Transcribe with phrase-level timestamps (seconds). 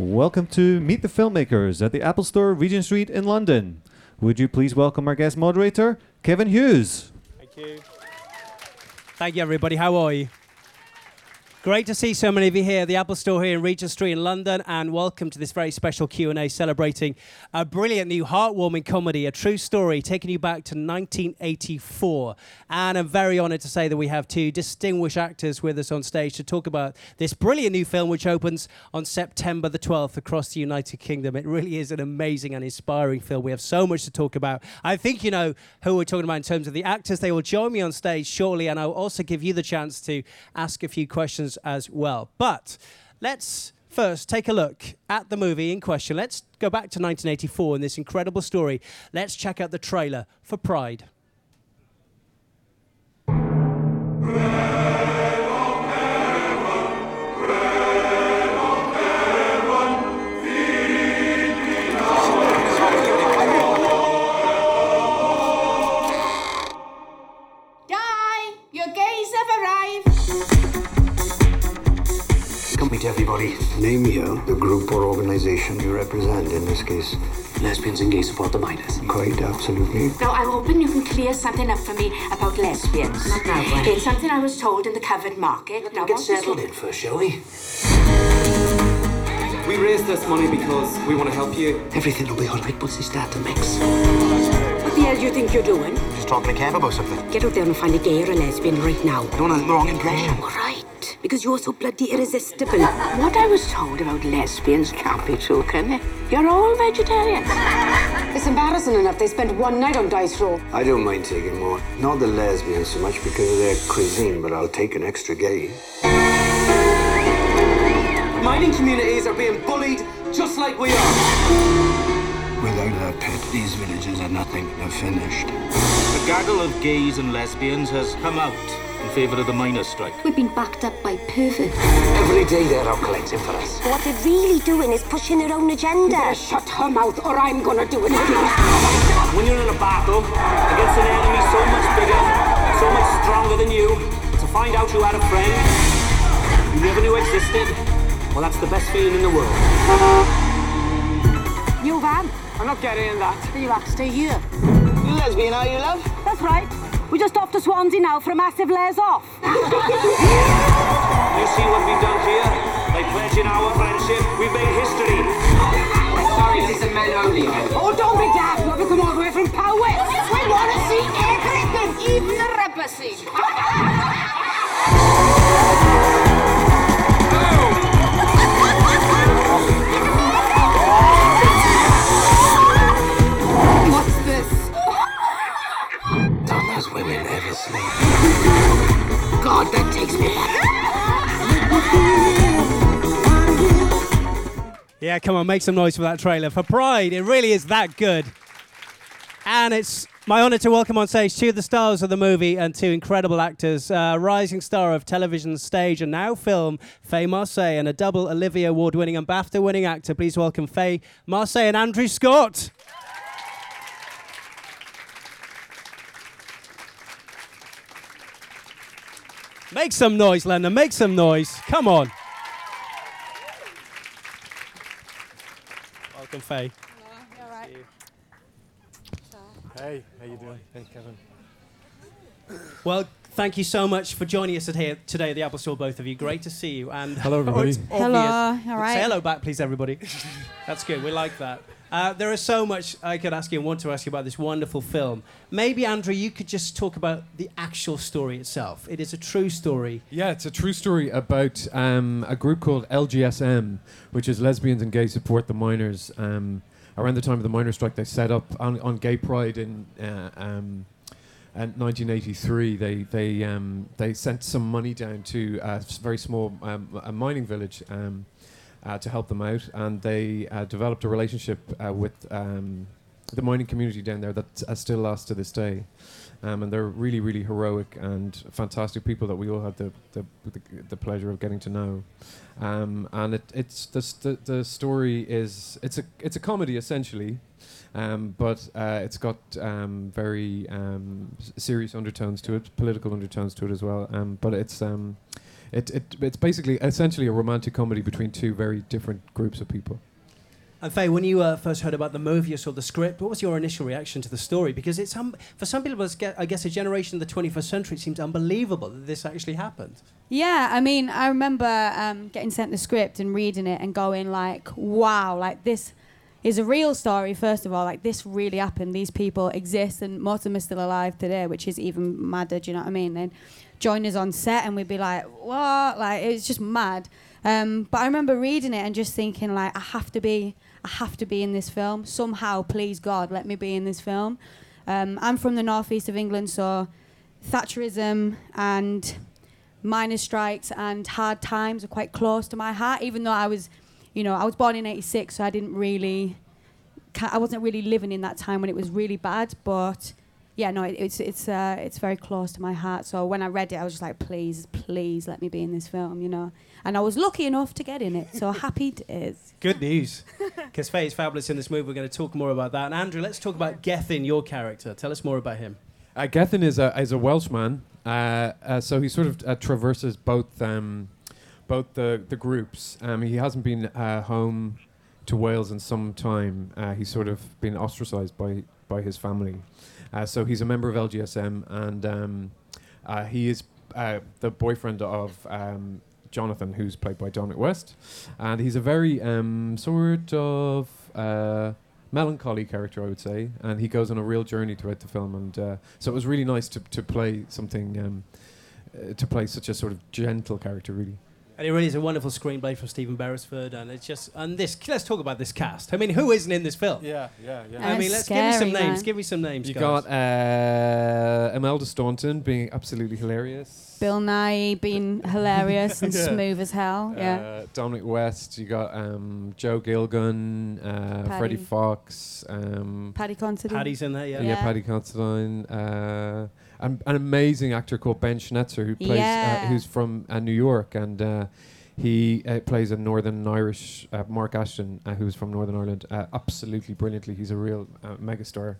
[0.00, 3.82] Welcome to Meet the Filmmakers at the Apple Store, Regent Street in London.
[4.18, 7.12] Would you please welcome our guest moderator, Kevin Hughes?
[7.36, 7.78] Thank you.
[9.18, 9.76] Thank you, everybody.
[9.76, 10.28] How are you?
[11.62, 13.90] Great to see so many of you here at the Apple Store here in Regent
[13.90, 17.14] Street in London, and welcome to this very special Q&A celebrating
[17.52, 22.34] a brilliant new heartwarming comedy, a true story, taking you back to 1984.
[22.70, 26.02] And I'm very honoured to say that we have two distinguished actors with us on
[26.02, 30.54] stage to talk about this brilliant new film, which opens on September the 12th across
[30.54, 31.36] the United Kingdom.
[31.36, 33.42] It really is an amazing and inspiring film.
[33.42, 34.62] We have so much to talk about.
[34.82, 35.52] I think you know
[35.82, 37.20] who we're talking about in terms of the actors.
[37.20, 40.22] They will join me on stage shortly, and I'll also give you the chance to
[40.56, 42.30] ask a few questions as well.
[42.38, 42.78] But
[43.20, 46.16] let's first take a look at the movie in question.
[46.16, 48.80] Let's go back to 1984 and this incredible story.
[49.12, 51.09] Let's check out the trailer for Pride.
[73.00, 73.56] Come meet everybody.
[73.80, 77.16] Name here the group or organization you represent, in this case.
[77.62, 79.00] Lesbians and gay support the miners.
[79.08, 80.08] Quite absolutely.
[80.20, 83.26] Now, I'm hoping you can clear something up for me about lesbians.
[83.26, 83.86] Not now, Gwen.
[83.86, 85.94] It's something I was told in the covered market.
[85.94, 87.42] Now, Get what's this settled in first, shall we?
[89.66, 91.78] We raised this money because we want to help you.
[91.94, 93.78] Everything will be alright once they start to mix.
[93.78, 95.94] What the hell do you think you're doing?
[96.16, 97.30] Just talking to Kev about something.
[97.30, 99.22] Get out there and find a gay or a lesbian right now.
[99.32, 100.40] I don't want the wrong impression.
[100.40, 100.69] Right.
[101.22, 102.80] Because you're so bloody irresistible.
[102.80, 106.02] What I was told about lesbians can't be true, can it?
[106.30, 107.46] You're all vegetarians.
[108.34, 110.58] It's embarrassing enough they spent one night on Dice Row.
[110.72, 111.78] I don't mind taking more.
[111.98, 115.70] Not the lesbians so much because of their cuisine, but I'll take an extra gay.
[118.42, 121.14] Mining communities are being bullied just like we are.
[122.62, 124.74] Without our pet, these villages are nothing.
[124.78, 125.48] They're finished.
[125.48, 130.12] The gaggle of gays and lesbians has come out in favour of the miners' strike.
[130.24, 131.76] We've been backed up by perverts.
[132.22, 133.78] Every day they're out collecting for us.
[133.80, 136.34] What they're really doing is pushing their own agenda.
[136.34, 138.46] Shut her mouth or I'm gonna do it again.
[139.36, 142.20] When you're in a battle against an enemy so much bigger,
[142.78, 143.88] so much stronger than you,
[144.38, 146.00] to find out you had a friend
[146.74, 147.66] you never knew existed,
[148.32, 149.50] well, that's the best feeling in the world.
[151.82, 152.30] New van.
[152.58, 153.36] I'm not getting in that.
[153.56, 154.40] You have to stay here.
[154.62, 156.04] You lesbian, are you, love?
[156.24, 156.89] That's right.
[157.10, 159.26] We're just off to Swansea now for a massive layers off.
[159.42, 159.58] You see
[161.66, 162.46] what we've done here?
[162.94, 165.18] By pledging our friendship, we've made history.
[166.38, 167.72] Sorry, this is a men only event.
[167.74, 168.62] Oh, don't be daft.
[168.78, 169.98] We've come all the way from Powys.
[170.30, 173.26] We want to see everything, even the rubber scene.
[195.10, 196.50] Yeah, come on, make some noise for that trailer.
[196.50, 198.24] For Pride, it really is that good.
[199.44, 202.56] And it's my honor to welcome on stage two of the stars of the movie
[202.56, 203.90] and two incredible actors.
[203.90, 208.66] Uh, rising star of television, stage, and now film, Faye Marsay, and a double Olivier
[208.66, 210.14] Award winning and BAFTA winning actor.
[210.14, 212.70] Please welcome Faye Marsay and Andrew Scott.
[219.72, 220.72] Make some noise, London.
[220.72, 221.52] Make some noise.
[221.66, 222.12] Come on.
[226.32, 226.70] Welcome, Faye.
[229.76, 230.60] Hey, how you doing?
[230.72, 231.16] Hey, Kevin.
[232.84, 235.98] Well, thank you so much for joining us here today at the Apple Store, both
[235.98, 236.14] of you.
[236.14, 236.92] Great to see you.
[236.92, 237.66] And Hello, everybody.
[237.66, 238.94] Oh, it's Hello, obvious- all right.
[238.94, 239.98] Say hello back, please, everybody.
[240.68, 241.02] That's good.
[241.02, 241.62] We like that.
[241.90, 244.24] Uh, there is so much I could ask you and want to ask you about
[244.24, 245.22] this wonderful film.
[245.50, 248.86] Maybe, Andrew, you could just talk about the actual story itself.
[248.88, 250.02] It is a true story.
[250.10, 253.78] Yeah, it's a true story about um, a group called LGSM,
[254.12, 256.12] which is Lesbians and Gay Support the Miners.
[256.16, 256.62] Um,
[256.96, 259.86] around the time of the miners' strike, they set up on, on Gay Pride in
[260.00, 260.86] uh, um,
[261.54, 262.76] in 1983.
[262.76, 267.46] They they um, they sent some money down to a very small um, a mining
[267.46, 267.82] village.
[267.90, 268.26] Um,
[268.84, 272.86] uh, to help them out, and they uh, developed a relationship uh, with um,
[273.32, 275.84] the mining community down there that uh, still lasts to this day.
[276.42, 280.24] Um, and they're really, really heroic and fantastic people that we all had the the,
[280.46, 282.02] the, the pleasure of getting to know.
[282.58, 287.40] Um, and it, it's the, the story is it's a it's a comedy essentially,
[287.94, 293.66] um, but uh, it's got um, very um, serious undertones to it, political undertones to
[293.66, 294.08] it as well.
[294.10, 294.80] Um, but it's
[295.72, 300.00] it, it it's basically essentially a romantic comedy between two very different groups of people.
[300.82, 303.28] And Faye, when you uh, first heard about the movie or saw the script, what
[303.28, 304.72] was your initial reaction to the story?
[304.72, 307.64] Because it's um, for some people, it's ge- I guess a generation of the 21st
[307.64, 310.00] century, it seems unbelievable that this actually happened.
[310.30, 314.30] Yeah, I mean, I remember um, getting sent the script and reading it and going
[314.30, 315.92] like, "Wow, like this
[316.42, 318.94] is a real story." First of all, like this really happened.
[318.94, 322.58] These people exist, and most of them are still alive today, which is even madder.
[322.58, 323.12] Do you know what I mean?
[323.12, 323.32] Then
[323.80, 327.08] join us on set, and we'd be like, "What?" Like it's just mad.
[327.44, 330.54] Um, but I remember reading it and just thinking like, I have to be,
[330.84, 332.62] I have to be in this film somehow.
[332.62, 334.38] Please God, let me be in this film.
[334.86, 336.88] Um, I'm from the northeast of England, so
[337.48, 339.16] Thatcherism and
[339.82, 343.02] miners' strikes and hard times are quite close to my heart.
[343.02, 343.70] Even though I was,
[344.12, 346.36] you know, I was born in '86, so I didn't really,
[347.22, 349.54] I wasn't really living in that time when it was really bad.
[349.64, 350.12] But
[350.56, 353.06] yeah, no, it, it's it's uh, it's very close to my heart.
[353.06, 355.72] So when I read it, I was just like, please, please, let me be in
[355.72, 356.52] this film, you know.
[356.84, 359.54] And I was lucky enough to get in it, so happy it is.
[359.60, 360.24] Good news.
[360.70, 361.88] Because Faye is fabulous in this movie.
[361.88, 362.86] We're going to talk more about that.
[362.86, 364.94] And Andrew, let's talk about Gethin, your character.
[364.94, 365.78] Tell us more about him.
[366.14, 370.16] Uh, Gethin is a is a Welshman, uh, uh, so he sort of uh, traverses
[370.16, 371.08] both um,
[371.66, 372.98] both the the groups.
[373.00, 374.78] Um, he hasn't been uh, home
[375.26, 376.72] to Wales in some time.
[376.76, 379.56] Uh, he's sort of been ostracised by by his family.
[380.12, 382.50] Uh, so he's a member of LGSM, and um,
[383.06, 383.62] uh, he is
[383.94, 387.94] uh, the boyfriend of um, Jonathan, who's played by Dominic West,
[388.38, 391.72] and he's a very um, sort of uh,
[392.12, 395.34] melancholy character, I would say, and he goes on a real journey throughout the film,
[395.34, 397.98] and uh, so it was really nice to to play something.
[397.98, 398.24] Um,
[398.92, 401.16] uh, to play such a sort of gentle character, really.
[401.60, 404.78] And it really is a wonderful screenplay from Stephen Beresford, and it's just and this.
[404.88, 405.92] Let's talk about this cast.
[405.92, 407.04] I mean, who isn't in this film?
[407.04, 407.86] Yeah, yeah, yeah.
[407.86, 408.96] I mean, let's give me some scary, names.
[408.96, 409.04] man.
[409.04, 409.68] Give me some names.
[409.68, 409.82] You guys.
[409.82, 413.98] got uh, Imelda Staunton being absolutely hilarious.
[414.00, 416.28] Bill Nighy being hilarious and Yeah.
[416.28, 417.12] smooth as hell.
[417.14, 417.36] Yeah.
[417.36, 418.56] Uh, Dominic West.
[418.56, 422.42] You got um, Joe Gilgun, uh, Freddie Fox.
[422.48, 423.76] Um, Paddy Considine.
[423.76, 424.40] Paddy's in there, yeah.
[424.40, 424.62] yeah, Yeah.
[424.62, 425.66] Paddy Considine.
[425.66, 426.48] Uh,
[426.80, 430.94] an, an amazing actor called Ben Schnetzer who plays, uh, who's from uh, New York,
[430.94, 431.46] and uh,
[431.96, 436.26] he uh, plays a Northern Irish uh, Mark Ashton, uh, who's from Northern Ireland, uh,
[436.32, 437.34] absolutely brilliantly.
[437.34, 438.76] He's a real uh, megastar.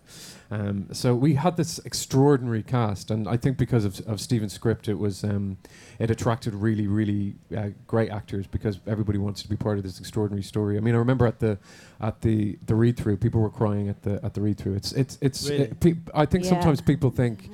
[0.49, 4.87] Um, so we had this extraordinary cast, and I think because of, of Stephen's script,
[4.87, 5.57] it was um,
[5.99, 9.99] it attracted really, really uh, great actors because everybody wants to be part of this
[9.99, 10.77] extraordinary story.
[10.77, 11.59] I mean, I remember at the
[11.99, 14.75] at the the read through, people were crying at the at the read through.
[14.75, 15.47] It's it's it's.
[15.47, 15.63] Really?
[15.65, 16.51] it- peop- I think Yeah.
[16.51, 17.51] sometimes people think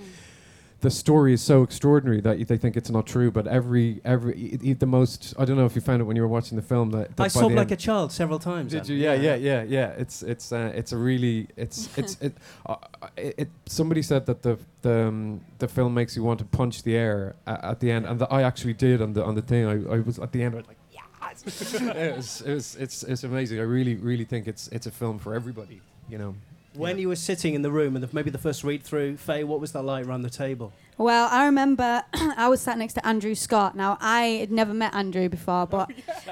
[0.82, 3.32] the story is so extraordinary that they think it's not true.
[3.32, 6.22] But every every e- the most I don't know if you found it when you
[6.22, 8.72] were watching the film that, that I sobbed like a child several times.
[8.72, 8.92] Did then.
[8.92, 9.04] you?
[9.04, 9.88] Yeah, yeah, yeah, yeah.
[9.98, 13.50] It's it's uh, it's a really it's it's it, uh, uh, it, it.
[13.66, 17.36] Somebody said that the the um, the film makes you want to punch the air
[17.48, 19.66] at, at the end, and the, I actually did on the on the thing.
[19.66, 20.54] I, I was at the end.
[20.56, 21.74] I was like, yes.
[21.82, 23.60] it was it was it's it's amazing.
[23.60, 25.82] I really really think it's it's a film for everybody.
[26.08, 26.36] You know.
[26.78, 29.44] When you were sitting in the room and the, maybe the first read through, Faye,
[29.44, 30.72] what was that like around the table?
[31.00, 33.76] Well, I remember I was sat next to Andrew Scott.
[33.76, 35.90] Now I had never met Andrew before, but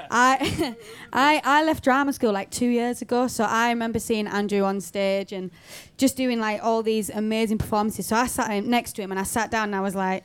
[0.08, 0.76] I,
[1.12, 3.26] I I left drama school like two years ago.
[3.26, 5.50] So I remember seeing Andrew on stage and
[5.96, 8.06] just doing like all these amazing performances.
[8.06, 10.22] So I sat him, next to him and I sat down and I was like,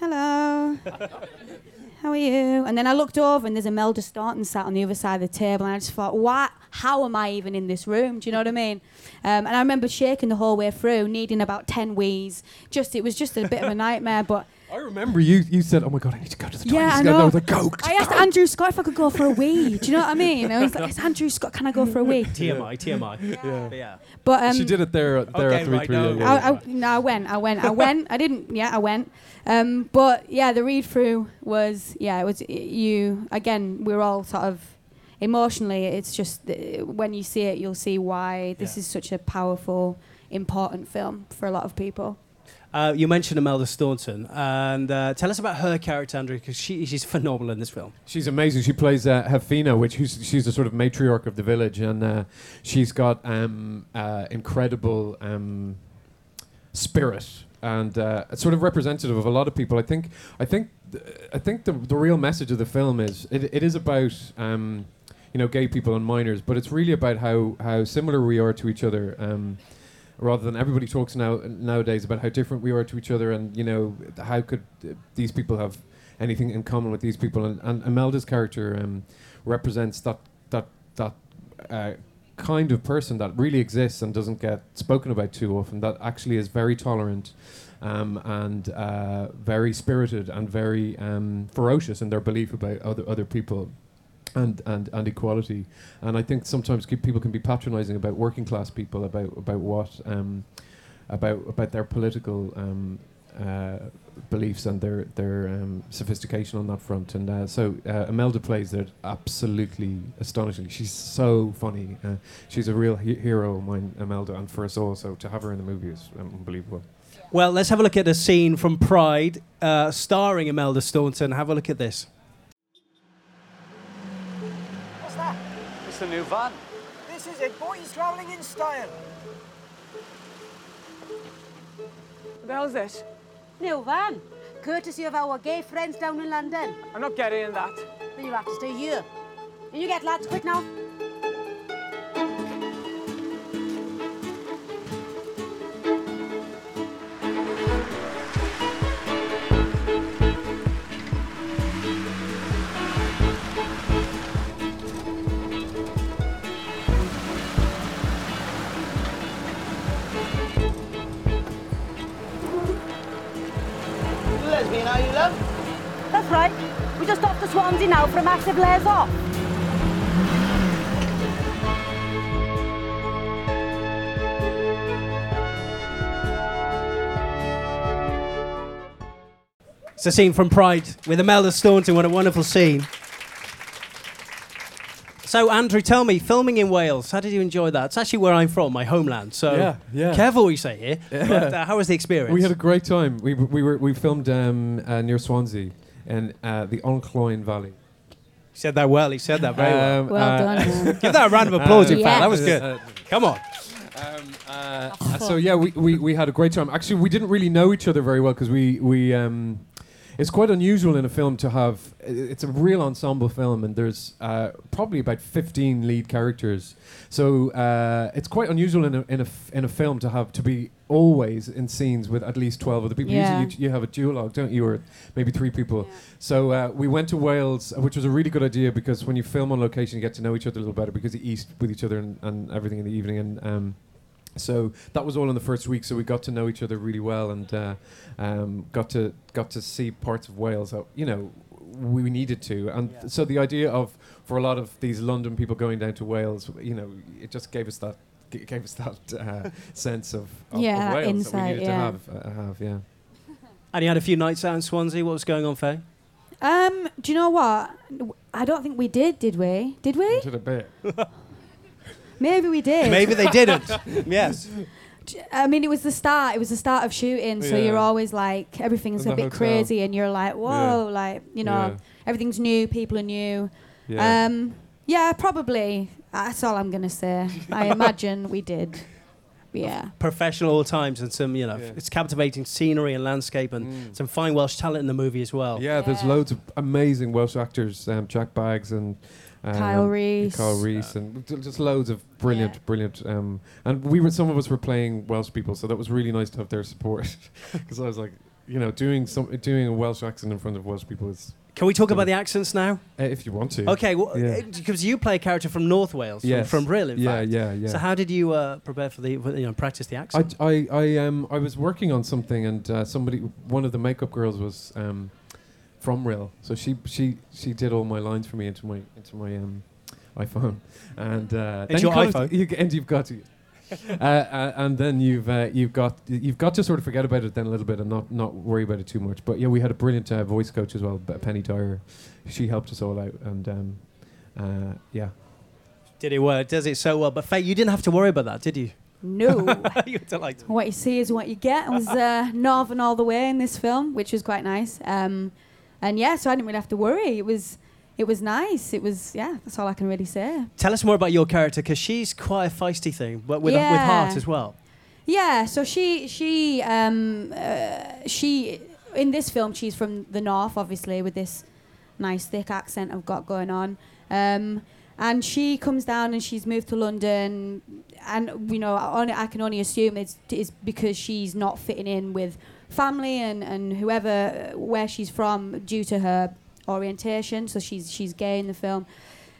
[0.00, 0.78] "Hello,
[2.06, 4.84] how are you?" And then I looked over and there's Imelda Staunton sat on the
[4.84, 6.52] other side of the table, and I just thought, "What?
[6.70, 8.80] How am I even in this room?" Do you know what I mean?
[9.24, 12.44] Um, and I remember shaking the whole way through, needing about ten wheeze.
[12.70, 14.46] Just it was just a bit of a nightmare, but.
[14.76, 16.90] I remember you you said, "Oh my god, I need to go to the Yeah,
[16.90, 17.18] toilet." I Go- know.
[17.18, 19.78] I was like, "Go." I asked Andrew Scott if I could go for a wee.
[19.78, 20.52] Do you know what I mean?
[20.52, 21.52] I was like, "It's Andrew Scott.
[21.54, 23.14] Can I go for a wee?" TMI, TMI.
[23.44, 23.70] yeah.
[23.72, 23.96] yeah.
[24.24, 25.96] But um, she did it there there Okay, at three right, three.
[25.96, 27.26] no, yeah, yeah, I, I, no, I went.
[27.30, 27.64] I went.
[27.64, 28.06] I went.
[28.10, 28.54] I didn't.
[28.54, 29.10] Yeah, I went.
[29.46, 32.20] Um, but yeah, the read through was yeah.
[32.20, 33.84] It was you again.
[33.84, 34.60] We were all sort of
[35.20, 35.86] emotionally.
[35.86, 36.42] It's just
[36.84, 38.80] when you see it, you'll see why this Yeah.
[38.80, 39.98] is such a powerful,
[40.30, 42.18] important film for a lot of people.
[42.76, 46.84] Uh, you mentioned Imelda Staunton, and uh, tell us about her character, Andrew, because she,
[46.84, 47.94] she's phenomenal in this film.
[48.04, 48.64] She's amazing.
[48.64, 52.24] She plays uh, Hefina, which she's a sort of matriarch of the village, and uh,
[52.62, 55.76] she's got um, uh, incredible um,
[56.74, 59.78] spirit and uh, it's sort of representative of a lot of people.
[59.78, 60.10] I think.
[60.38, 60.68] I think.
[60.92, 61.02] th-
[61.32, 64.12] I think the the real message of the film is it, it is about.
[64.36, 64.84] Um,
[65.32, 68.54] you know, gay people and miners, but it's really about how, how similar we are
[68.54, 69.14] to each other.
[69.18, 69.58] Um,
[70.18, 73.56] rather than everybody talks now nowadays about how different we are to each other, and
[73.56, 74.62] you know how could
[75.14, 75.78] these people have
[76.18, 77.44] anything in common with these people?
[77.44, 79.04] And, and Imelda's character um,
[79.44, 80.18] represents that
[80.50, 81.14] that that
[81.70, 81.92] uh,
[82.36, 85.80] kind of person that really exists and doesn't get spoken about too often.
[85.80, 87.32] That actually is very tolerant
[87.82, 93.24] um, and uh, very spirited and very um, ferocious in their belief about other other
[93.24, 93.70] people.
[94.36, 95.64] And, and, and equality,
[96.02, 100.00] and I think sometimes people can be patronising about working class people about about what
[100.04, 100.44] um,
[101.08, 102.98] about about their political um,
[103.40, 103.78] uh,
[104.30, 107.14] beliefs and their their um, sophistication on that front.
[107.14, 110.70] And uh, so uh, Imelda plays it absolutely astonishingly.
[110.70, 111.96] She's so funny.
[112.04, 112.16] Uh,
[112.48, 114.94] she's a real he- hero of mine, Imelda, and for us all.
[114.94, 116.82] So to have her in the movie is um, unbelievable.
[117.32, 121.32] Well, let's have a look at a scene from Pride, uh, starring Imelda Staunton.
[121.32, 122.06] Have a look at this.
[125.00, 125.36] What's that?
[125.96, 126.52] It's the new van.
[127.08, 128.90] This is it, boys travelling in style.
[131.78, 133.02] What the hell's this?
[133.60, 134.20] New van.
[134.60, 136.74] Courtesy of our gay friends down in London.
[136.94, 137.70] I'm not getting in that.
[138.14, 139.02] Then you'll have to stay here.
[139.72, 140.62] And you get lads, quick now.
[167.06, 169.08] We're just off to Swansea now for a massive layers off.
[179.94, 181.94] It's a scene from Pride with Imelda Staunton.
[181.94, 182.84] What a wonderful scene.
[185.24, 187.84] So, Andrew, tell me, filming in Wales, how did you enjoy that?
[187.84, 189.32] It's actually where I'm from, my homeland.
[189.32, 190.12] So, Yeah, yeah.
[190.16, 190.98] careful what you say here.
[191.12, 191.28] Yeah.
[191.28, 192.32] But uh, how was the experience?
[192.32, 193.18] We had a great time.
[193.18, 195.70] We we were we filmed um, uh, near Swansea
[196.06, 197.72] in uh, the Onllwyn Valley.
[198.52, 199.10] He said that well.
[199.10, 200.00] He said that very well.
[200.00, 200.98] Um, Well uh, done, man.
[201.02, 202.20] Give that a round of applause, in fact.
[202.20, 202.62] That was good.
[202.62, 202.78] Uh,
[203.10, 203.38] Come on.
[204.48, 206.68] Uh, so yeah, we, we, we had a great time.
[206.70, 209.60] Actually, we didn't really know each other very well because we we um,
[210.18, 211.94] it's quite unusual in a film to have.
[212.00, 216.76] It's a real ensemble film, and there's uh, probably about fifteen lead characters.
[217.08, 220.32] So uh, it's quite unusual in a in a f- in a film to have
[220.32, 223.12] to be always in scenes with at least twelve other people.
[223.12, 223.40] Yeah.
[223.40, 224.80] Usually, you, you have a duologue, don't you, or
[225.14, 225.88] maybe three people.
[226.18, 229.16] So uh, we went to Wales, uh, which was a really good idea because when
[229.16, 231.20] you film on location, you get to know each other a little better because you
[231.22, 233.18] eat with each other and, and everything in the evening.
[233.18, 233.74] And um,
[234.36, 235.84] so that was all in the first week.
[235.84, 237.74] So we got to know each other really well and uh,
[238.18, 241.32] um, got to got to see parts of Wales that you know
[241.78, 242.68] we needed to.
[242.68, 245.94] And th- so the idea of for a lot of these London people going down
[245.94, 247.96] to Wales, you know, it just gave us that
[248.38, 251.62] g- gave us that uh, sense of, of, Yeah, of that Wales that we needed
[251.62, 251.68] yeah.
[251.68, 252.00] to have.
[252.08, 252.78] Uh, have yeah.
[253.72, 255.04] And you had a few nights out in Swansea.
[255.04, 255.80] What was going on, Faye?
[256.40, 257.70] Um, do you know what?
[258.32, 259.76] I don't think we did, did we?
[259.82, 260.20] Did we?
[260.20, 260.70] Did a bit.
[262.20, 262.90] Maybe we did.
[262.90, 263.70] Maybe they didn't.
[264.06, 264.48] yes.
[265.30, 266.34] I mean, it was the start.
[266.34, 267.64] It was the start of shooting, so Yeah.
[267.64, 269.38] you're always like everything's a bit hotel.
[269.38, 271.76] crazy, and you're like, whoa, like you know, Yeah.
[272.06, 273.50] everything's new, people are new.
[273.88, 274.26] Yeah.
[274.26, 274.54] Um,
[274.86, 275.90] yeah, probably.
[276.24, 277.28] That's all I'm gonna say.
[277.52, 278.78] I imagine we did.
[279.52, 279.90] Yeah.
[279.98, 284.34] Professional all times and some, you know, it's captivating scenery and landscape and some fine
[284.34, 285.58] Welsh talent in the movie as well.
[285.58, 285.62] Mm.
[285.62, 288.96] Yeah, there's loads of amazing Welsh actors, um, Jack Baggs and
[289.44, 290.36] um, Kyle Rees.
[290.36, 293.02] Kyle Rees, and just loads of brilliant, brilliant.
[293.06, 296.12] Um, and we were some of us were playing Welsh people, so that was really
[296.12, 297.16] nice to have their support.
[297.52, 298.12] Because I was like,
[298.48, 301.34] you know, doing some doing a Welsh accent in front of Welsh people is.
[301.54, 302.78] Can we talk about the accents now?
[303.00, 303.70] Uh, if you want to.
[303.70, 304.42] Okay, well, Yeah.
[304.42, 306.50] because you play a character from North Wales, from- Yes.
[306.50, 307.30] from Rhyl, in Yeah, fact.
[307.30, 307.68] yeah, yeah.
[307.68, 310.34] So how did you uh, prepare for the, you know, practice the accent?
[310.38, 313.78] I, I, I, um, I was working on something, and uh, somebody, one of the
[313.78, 315.10] makeup girls was um,
[315.80, 319.16] from Rhyl, so she, she, she did all my lines for me into my, into
[319.16, 319.62] my um,
[320.18, 320.56] iPhone,
[320.98, 322.30] and uh, then you your iPhone?
[322.32, 323.22] you, and you've got to,
[324.00, 327.24] uh, uh, and then you've, uh, you've got, you've got to sort of forget about
[327.24, 329.24] it then a little bit and not, not worry about it too much.
[329.24, 331.80] But yeah, we had a brilliant uh, voice coach as well, Penny Dyer.
[332.28, 333.78] She helped us all out, and um,
[334.38, 335.08] uh, yeah.
[335.98, 336.48] Did it work?
[336.48, 337.10] Does it so well?
[337.10, 338.70] But Faye, you didn't have to worry about that, did you?
[339.02, 339.38] No.
[339.86, 340.48] you were delighted.
[340.48, 341.66] what you see is what you get.
[341.66, 344.80] I was uh, northern all the way in this film, which was quite nice.
[344.84, 345.32] Um,
[345.80, 347.18] and yeah, so I didn't really have to worry.
[347.18, 347.58] It was,
[347.98, 348.72] it was nice.
[348.72, 349.38] It was yeah.
[349.44, 350.44] That's all I can really say.
[350.56, 353.62] Tell us more about your character, because she's quite a feisty thing, but with, with
[353.62, 354.54] heart as well.
[355.06, 358.60] Yeah, so she she um uh, she
[358.94, 361.44] in this film she's from the north, obviously, with this
[361.98, 363.78] nice thick accent I've got going on.
[364.10, 364.62] Um,
[364.98, 367.62] and she comes down and she's moved to London,
[368.06, 371.86] and you know I, only, I can only assume it's it's because she's not fitting
[371.86, 372.36] in with
[372.68, 376.34] family and and whoever uh, where she's from due to her
[376.68, 377.48] orientation.
[377.48, 378.86] So she's she's gay in the film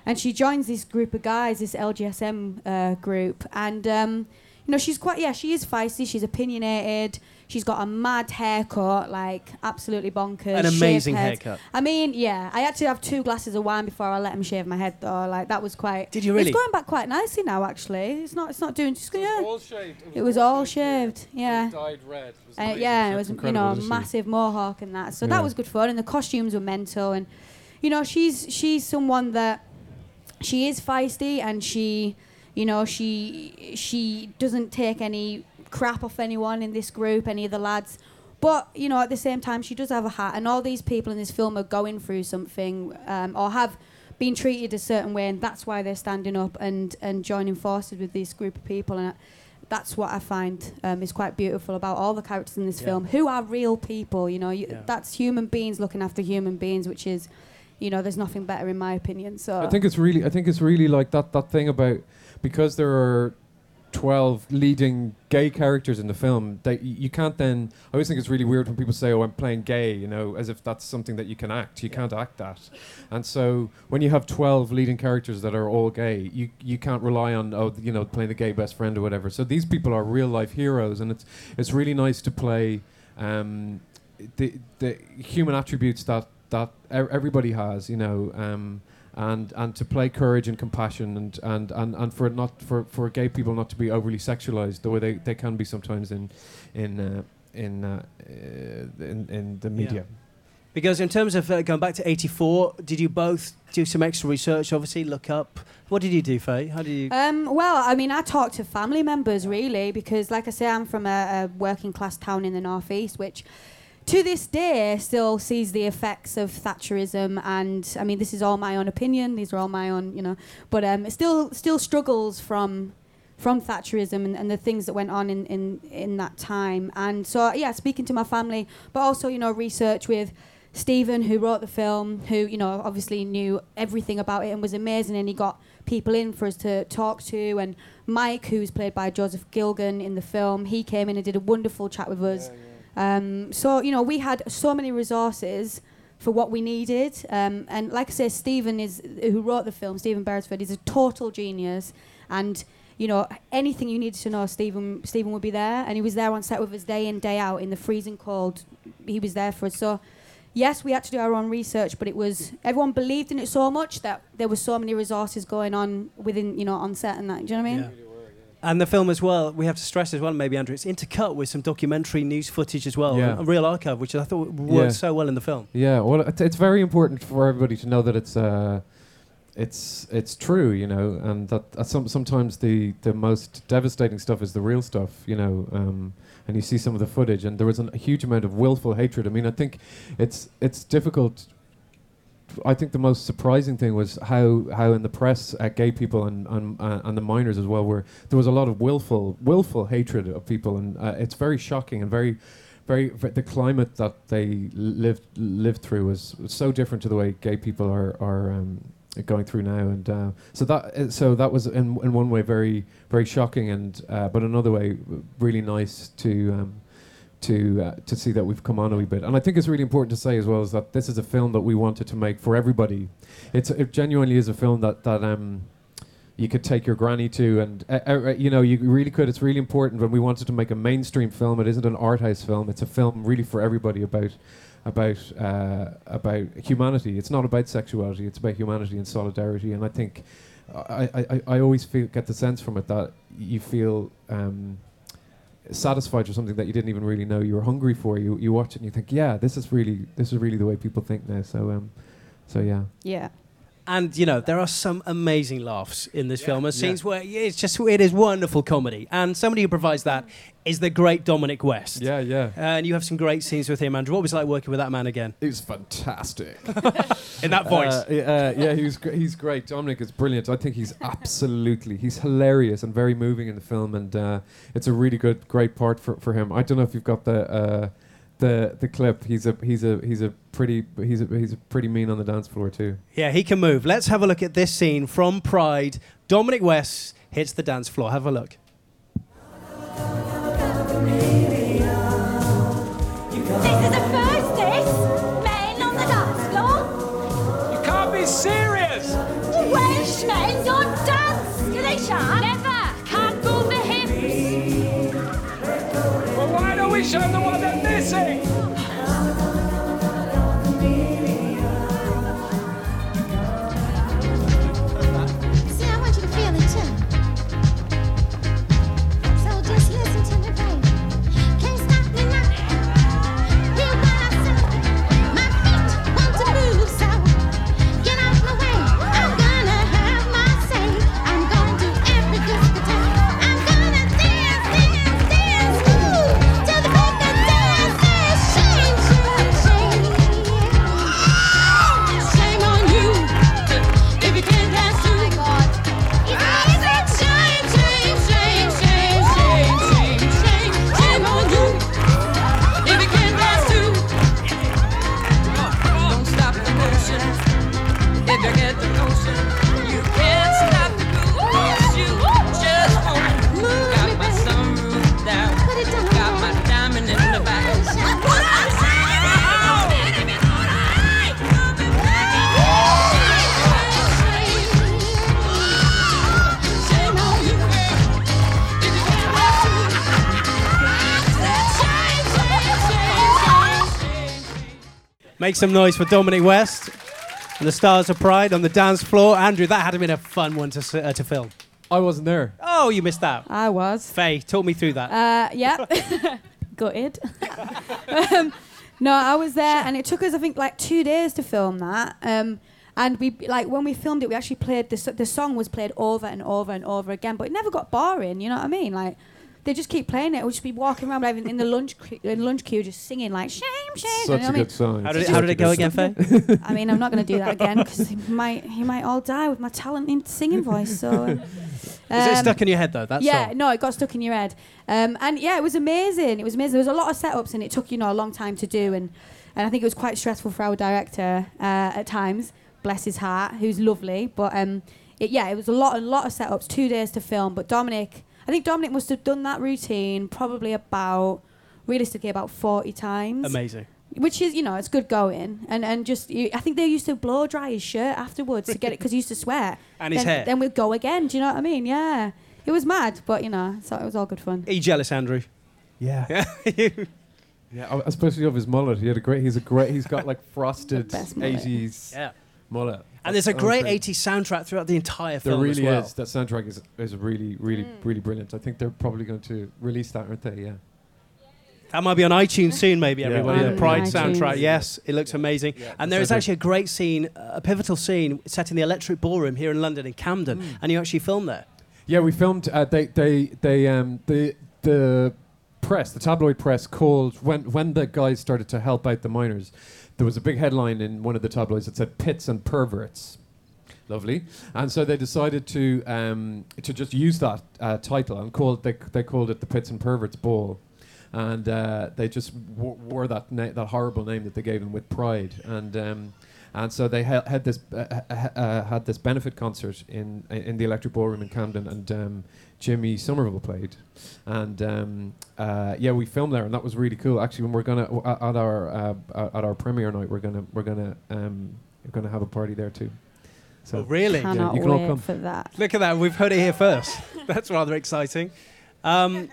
[0.06, 4.26] and she joins this group of guys, this LGSM uh, group, and um,
[4.66, 6.06] you know, she's quite, yeah, she is feisty.
[6.06, 7.20] She's opinionated.
[7.48, 10.58] She's got a mad haircut, like absolutely bonkers.
[10.58, 11.40] An amazing head.
[11.40, 11.60] haircut.
[11.72, 14.42] I mean, yeah, I had to have two glasses of wine before I let him
[14.42, 15.28] shave my head, though.
[15.28, 16.10] Like that was quite.
[16.10, 16.50] Did you really?
[16.50, 18.24] It's going back quite nicely now, actually.
[18.24, 18.50] It's not.
[18.50, 18.94] It's not doing.
[18.94, 19.42] Just, yeah.
[19.44, 20.02] all shaved.
[20.12, 21.28] It was all shaved.
[21.32, 21.70] Yeah.
[21.70, 22.34] Dyed red.
[22.58, 23.88] Uh, yeah, it was you know incredible, isn't she?
[23.88, 25.14] massive mohawk and that.
[25.14, 25.34] So Yeah.
[25.34, 27.12] that was good fun, and the costumes were mental.
[27.12, 27.26] And
[27.80, 29.64] you know, she's she's someone that
[30.42, 32.16] she is feisty, and she,
[32.56, 37.50] you know, she she doesn't take any crap off anyone in this group, any of
[37.52, 37.98] the lads.
[38.40, 40.82] But you know, at the same time, she does have a hat, and all these
[40.82, 43.76] people in this film are going through something, um, or have
[44.18, 47.98] been treated a certain way, and that's why they're standing up and and joining forces
[48.00, 48.96] with this group of people.
[48.98, 49.12] And
[49.68, 52.86] that's what I find um, is quite beautiful about all the characters in this Yeah.
[52.86, 54.30] film, who are real people.
[54.30, 54.80] You know, you, Yeah.
[54.86, 57.28] that's human beings looking after human beings, which is,
[57.80, 59.36] you know, there's nothing better in my opinion.
[59.38, 61.98] So I think it's really, I think it's really like that that thing about
[62.48, 63.34] because there are
[63.90, 66.60] twelve leading gay characters in the film.
[66.62, 67.72] That you can't then.
[67.92, 70.36] I always think it's really weird when people say, "Oh, I'm playing gay," you know,
[70.36, 71.82] as if that's something that you can act.
[71.82, 72.60] You can't act that.
[73.10, 77.02] And so when you have twelve leading characters that are all gay, you you can't
[77.02, 79.28] rely on oh you know playing the gay best friend or whatever.
[79.28, 81.24] So these people are real life heroes, and it's
[81.58, 82.82] it's really nice to play.
[83.18, 83.80] Um,
[84.36, 88.80] the the human attributes that that everybody has, you know, um,
[89.16, 93.08] and and to play courage and compassion and and and, and for not for, for
[93.08, 96.30] gay people not to be overly sexualized the way they, they can be sometimes in
[96.74, 97.22] in uh,
[97.54, 100.04] in, uh, uh, in in the media.
[100.74, 104.28] Because in terms of uh, going back to 84, did you both do some extra
[104.28, 105.58] research, obviously, look up?
[105.88, 106.66] What did you do, Faye?
[106.66, 107.08] How did you...
[107.12, 110.84] Um, well, I mean, I talked to family members really because, like I say, I'm
[110.84, 113.42] from a, a working class town in the northeast, which
[114.06, 117.40] to this day still sees the effects of Thatcherism.
[117.44, 120.22] And I mean, this is all my own opinion; these are all my own, you
[120.22, 120.36] know.
[120.70, 122.92] But um, it still still struggles from
[123.36, 126.90] from Thatcherism and, and the things that went on in, in in that time.
[126.94, 130.32] And so, yeah, speaking to my family, but also, you know, research with.
[130.72, 134.74] Stephen, who wrote the film, who you know obviously knew everything about it and was
[134.74, 137.58] amazing, and he got people in for us to talk to.
[137.58, 141.34] And Mike, who's played by Joseph Gilgun in the film, he came in and did
[141.34, 142.50] a wonderful chat with us.
[142.96, 145.80] Um, so you know we had so many resources
[146.18, 149.98] for what we needed, um, and like I say, Stephen is who wrote the film.
[149.98, 151.92] Stephen Beresford is a total genius,
[152.30, 152.64] and
[152.96, 156.14] you know anything you needed to know, Stephen Stephen would be there, and he was
[156.14, 158.64] there on set with us day in day out in the freezing cold.
[159.06, 159.76] He was there for us.
[159.76, 160.00] So
[160.56, 163.46] yes, we had to do our own research, but it was everyone believed in it
[163.46, 167.18] so much that there were so many resources going on within, you know, on set
[167.18, 167.44] and that.
[167.44, 167.82] Do you know what I mean?
[167.98, 168.05] Yeah.
[168.68, 171.36] And the film as well, we have to stress as well, maybe Andrew, it's intercut
[171.36, 173.38] with some documentary news footage as well, Yeah.
[173.38, 174.88] a real archive, which I thought worked Yeah.
[175.04, 175.68] so well in the film.
[175.72, 178.80] Yeah, well, it, it's very important for everybody to know that it's uh,
[179.54, 184.42] it's it's true, you know, and that uh, some, sometimes the the most devastating stuff
[184.42, 185.66] is the real stuff, you know.
[185.72, 186.12] Um,
[186.48, 188.52] and you see some of the footage, and there was an, a huge amount of
[188.54, 189.26] willful hatred.
[189.26, 189.78] I mean, I think
[190.18, 191.46] it's it's difficult.
[192.64, 196.26] I think the most surprising thing was how, how in the press, uh, gay people
[196.26, 199.36] and and, uh, and the miners as well were there was a lot of willful
[199.40, 202.38] willful hatred of people, and uh, it's very shocking and very
[202.86, 207.16] very, ve- the climate that they lived lived through was, was so different to the
[207.16, 208.80] way gay people are are um,
[209.24, 212.42] going through now, and uh, so that uh, so that was in in one way
[212.42, 214.96] very very shocking, and uh, but another way
[215.38, 216.52] really nice to.
[216.52, 216.80] Um,
[217.46, 219.68] to uh, to see that we've come on a wee bit, and I think it's
[219.68, 222.06] really important to say as well is that this is a film that we wanted
[222.08, 223.08] to make for everybody.
[223.52, 225.62] It's it genuinely is a film that that um,
[226.36, 229.28] you could take your granny to, and uh, uh, you know you really could.
[229.28, 231.60] It's really important when we wanted to make a mainstream film.
[231.60, 232.68] It isn't an art house film.
[232.68, 234.32] It's a film really for everybody about
[234.84, 237.18] about uh, about humanity.
[237.18, 238.26] It's not about sexuality.
[238.26, 239.72] It's about humanity and solidarity.
[239.72, 240.22] And I think
[240.74, 244.10] I, I, I- I always feel get the sense from it that you feel.
[244.28, 244.78] Um,
[245.70, 248.18] satisfied for something that you didn't even really know you were hungry for.
[248.18, 250.66] You you watch it and you think yeah this is really this is really the
[250.66, 251.90] way people think now so um
[252.46, 252.84] so yeah.
[253.02, 253.28] Yeah.
[253.88, 256.64] And you know there are some amazing laughs in this film.
[256.64, 256.80] And Yeah.
[256.80, 259.06] scenes where it's just it is wonderful comedy.
[259.10, 260.24] And somebody who provides that
[260.64, 262.02] is the great Dominic West.
[262.02, 264.14] yeah yeah And you have some great scenes with him, Andrew.
[264.14, 266.58] What was it like working with that man again it was fantastic
[267.44, 267.94] in that voice?
[267.94, 269.66] Uh, uh, yeah, he was gr- he's great.
[269.68, 270.48] Dominic is brilliant.
[270.48, 274.40] I think he's absolutely he's hilarious and very moving in the film, and uh,
[274.74, 276.52] it's a really good, great part for, for him.
[276.52, 277.88] I don't know if you've got the uh,
[278.38, 279.24] the the clip.
[279.24, 282.24] He's a he's a he's a pretty he's a he's a pretty mean on the
[282.24, 282.98] dance floor too.
[283.14, 283.84] yeah, he can move.
[283.86, 285.98] Let's have a look at this scene from Pride.
[286.28, 288.10] Dominic West hits the dance floor.
[288.10, 288.56] Have a look.
[293.58, 294.88] This is a first, this.
[295.44, 297.72] Men on the dance floor.
[297.72, 299.14] You can't be serious!
[299.72, 302.40] Welsh men don't dance, do they, Sean?
[302.40, 303.06] Never.
[303.06, 304.06] Can't move the hips.
[385.46, 386.90] Make some noise for Dominic West
[387.60, 389.36] and the Stars of Pride on the dance floor.
[389.36, 391.50] Andrew, that had been a fun one to, uh, to film.
[391.88, 392.54] I wasn't there.
[392.60, 393.44] Oh, you missed out.
[393.46, 394.10] I was.
[394.10, 395.12] Faye, talk me through that.
[395.12, 396.38] Uh, yeah.
[396.74, 397.20] Gutted.
[398.34, 398.52] um,
[398.98, 401.78] no, I was there, and it took us, I think, like two days to film
[401.78, 402.16] that.
[402.22, 402.58] Um,
[402.96, 405.92] and we like when we filmed it, we actually played the the song was played
[405.96, 408.40] over and over and over again, but it never got boring.
[408.40, 408.92] You know what I mean?
[408.92, 409.16] Like
[409.66, 410.42] they just keep playing it.
[410.42, 413.32] We'll just be walking around like, in the lunch que- in lunch queue, just singing
[413.32, 413.62] like shame,
[413.96, 414.10] shame.
[414.24, 414.68] Such you know a what I good mean?
[414.68, 415.04] song.
[415.04, 416.14] How did it, how did it go again, Faye?
[416.62, 419.20] I mean, I'm not going to do that again because he might he might all
[419.20, 421.00] die with my talent in singing voice.
[421.00, 421.10] So.
[421.10, 421.40] um,
[422.08, 423.04] Is it um, stuck in your head though?
[423.06, 423.58] That yeah, song?
[423.58, 424.54] no, it got stuck in your head.
[424.86, 426.38] Um, and yeah, it was amazing.
[426.38, 426.72] It was amazing.
[426.72, 428.66] There was a lot of setups, and it took you know a long time to
[428.68, 429.10] do, and
[429.56, 432.52] and I think it was quite stressful for our director uh, at times.
[432.84, 434.28] Bless his heart, who's lovely.
[434.28, 434.82] But um,
[435.18, 437.54] it, yeah, it was a lot, a lot of setups, two days to film.
[437.54, 441.42] But Dominic, I think Dominic must have done that routine probably about,
[441.86, 443.46] realistically, about forty times.
[443.46, 443.86] Amazing.
[444.16, 447.06] Which is, you know, it's good going, and and just you, I think they used
[447.06, 449.78] to blow dry his shirt afterwards to get it because he used to sweat.
[450.00, 450.44] And his then, hair.
[450.46, 451.26] Then we'd go again.
[451.26, 451.84] Do you know what I mean?
[451.86, 452.30] Yeah,
[452.64, 454.64] it was mad, but you know, so it was all good fun.
[454.66, 455.42] Are you jealous, Andrew?
[455.98, 456.44] Yeah.
[457.72, 458.98] Yeah, oh, especially of his mullet.
[458.98, 459.42] He had a great.
[459.42, 459.90] He's a great.
[459.90, 461.56] He's got like frosted best mullet.
[461.56, 462.30] eighties Yeah.
[462.70, 463.02] Mullet.
[463.24, 464.02] And there's a great great.
[464.02, 465.60] 80s soundtrack throughout the entire film.
[465.62, 466.04] There film really as well.
[466.04, 466.14] is.
[466.14, 468.04] That soundtrack is is really really Mm.
[468.04, 468.54] really brilliant.
[468.54, 470.62] I think they're probably going to release that, aren't they?
[470.62, 470.72] Yeah.
[471.92, 473.28] That might be on iTunes soon, maybe, Yeah.
[473.28, 473.60] everybody.
[473.62, 473.70] Yeah.
[473.70, 475.74] The Pride On soundtrack, yes, it looks amazing.
[475.78, 476.36] Yeah, and the there is soundtrack.
[476.36, 480.04] actually a great scene, a pivotal scene set in the Electric Ballroom here in London,
[480.06, 480.64] in Camden, Mm.
[480.82, 481.64] and you actually filmed there.
[482.06, 482.68] Yeah, we filmed.
[482.68, 485.32] Uh, they they they um the the
[485.80, 489.72] press, the tabloid press, called when when the guys started to help out the miners.
[490.16, 493.38] There was a big headline in one of the tabloids that said "pits and perverts."
[494.08, 498.82] Lovely, and so they decided to um, to just use that uh, title and called
[498.84, 500.78] they they called it the Pits and Perverts Ball,
[501.32, 504.92] and uh, they just w- wore that na- that horrible name that they gave them
[504.92, 505.96] with pride and.
[505.96, 506.32] Um,
[506.74, 510.76] and so they ha- had this uh, uh, uh, had this benefit concert in in
[510.76, 512.44] the Electric Ballroom in Camden, and um,
[512.78, 513.96] Jimmy Somerville played,
[514.44, 517.40] and um, uh, yeah, we filmed there, and that was really cool.
[517.40, 519.14] Actually, when we're gonna w- at at our uh,
[519.54, 521.70] at our premiere night, we're gonna we're gonna um,
[522.04, 523.10] we're gonna have a party there too.
[523.84, 524.40] So Oh, really?
[524.40, 525.18] Yeah, you can all wait come.
[525.18, 525.72] for that.
[525.78, 527.18] Look at that, we've heard it here first.
[527.46, 528.50] That's rather exciting.
[529.04, 529.48] Um,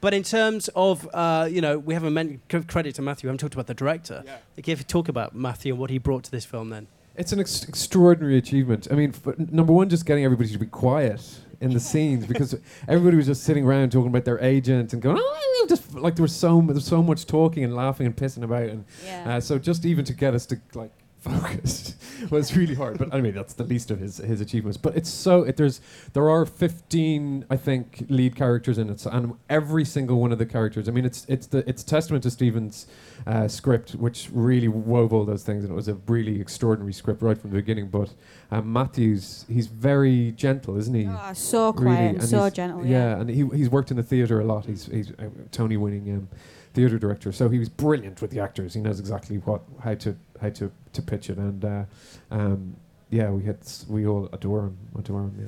[0.00, 3.38] but in terms of, uh, you know, we haven't meant credit to Matthew, we haven't
[3.40, 4.22] talked about the director.
[4.26, 4.36] Yeah.
[4.58, 6.86] If you talk about Matthew and what he brought to this film then.
[7.16, 8.86] It's an ex- extraordinary achievement.
[8.90, 12.24] I mean, f- n- number one, just getting everybody to be quiet in the scenes
[12.26, 12.54] because
[12.86, 16.22] everybody was just sitting around talking about their agent and going, oh, just like there
[16.22, 19.36] was so there was so much talking and laughing and pissing about, and Yeah.
[19.36, 20.92] uh, so just even to get us to like
[21.28, 21.94] focus
[22.30, 22.98] was really hard.
[22.98, 24.76] But anyway, that's the least of his his achievements.
[24.76, 25.80] But it's so it, there's
[26.12, 30.38] there are 15, I think, lead characters in it, so, and every single one of
[30.38, 30.88] the characters.
[30.88, 32.86] I mean, it's it's the it's testament to Stephen's
[33.26, 37.22] uh, script, which really wove all those things, and it was a really extraordinary script
[37.22, 37.88] right from the beginning.
[37.88, 38.14] But
[38.50, 41.06] um, Matthews, he's very gentle, isn't he?
[41.06, 43.20] Oh, so quiet and so gentle, yeah.
[43.20, 44.66] and he he's worked in the theatre a lot.
[44.66, 46.28] He's he's a Tony winning um,
[46.74, 48.74] theatre director, so he was brilliant with the actors.
[48.74, 51.84] He knows exactly what how to how to, to pitch it, and uh,
[52.30, 52.76] um,
[53.10, 55.34] yeah, we had we all adore him, adore him.
[55.40, 55.46] Yeah.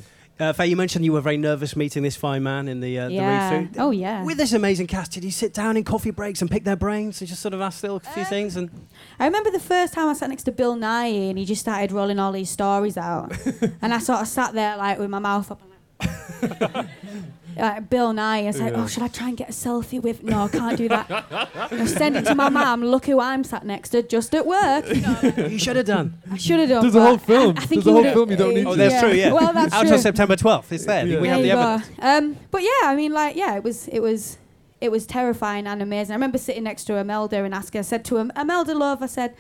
[0.49, 3.09] Uh, Faye, you mentioned you were very nervous meeting this fine man in the, uh,
[3.11, 3.51] Yeah.
[3.51, 3.83] the read through.
[3.83, 4.25] Oh, yeah.
[4.25, 7.21] With this amazing cast, did you sit down in coffee breaks and pick their brains
[7.21, 8.57] and just sort of ask little Uh, few things?
[8.57, 8.71] And
[9.19, 11.93] I remember the first time I sat next to Bill Nighy and he just started
[11.93, 13.37] rolling all these stories out.
[13.83, 15.71] and I sort of sat there like with my mouth up and
[16.41, 16.87] like,
[17.61, 18.45] like Bill Nighy.
[18.45, 18.83] I was like, Yeah.
[18.83, 20.23] oh, should I try and get a selfie with?
[20.23, 21.07] No, I can't do that.
[21.71, 22.85] I send it to my mum.
[22.85, 24.85] Look who I'm sat next to, just at work.
[24.89, 26.19] You, you should have done.
[26.31, 26.83] I should have done.
[26.83, 27.57] There's a whole film.
[27.57, 28.77] I, I think There's a whole film you don't need oh, to.
[28.79, 29.01] that's Yeah.
[29.01, 29.13] true.
[29.13, 29.33] Yeah.
[29.33, 29.93] Well, that's Out true.
[29.93, 30.73] on September 12th.
[30.73, 31.05] It's there.
[31.05, 31.91] We There have the you evidence.
[31.99, 34.39] Um, but yeah, I mean, like, yeah, it was, it was,
[34.81, 36.13] it was terrifying and amazing.
[36.13, 37.81] I remember sitting next to Imelda and asking.
[37.81, 39.37] I said to him, Imelda, love, I said,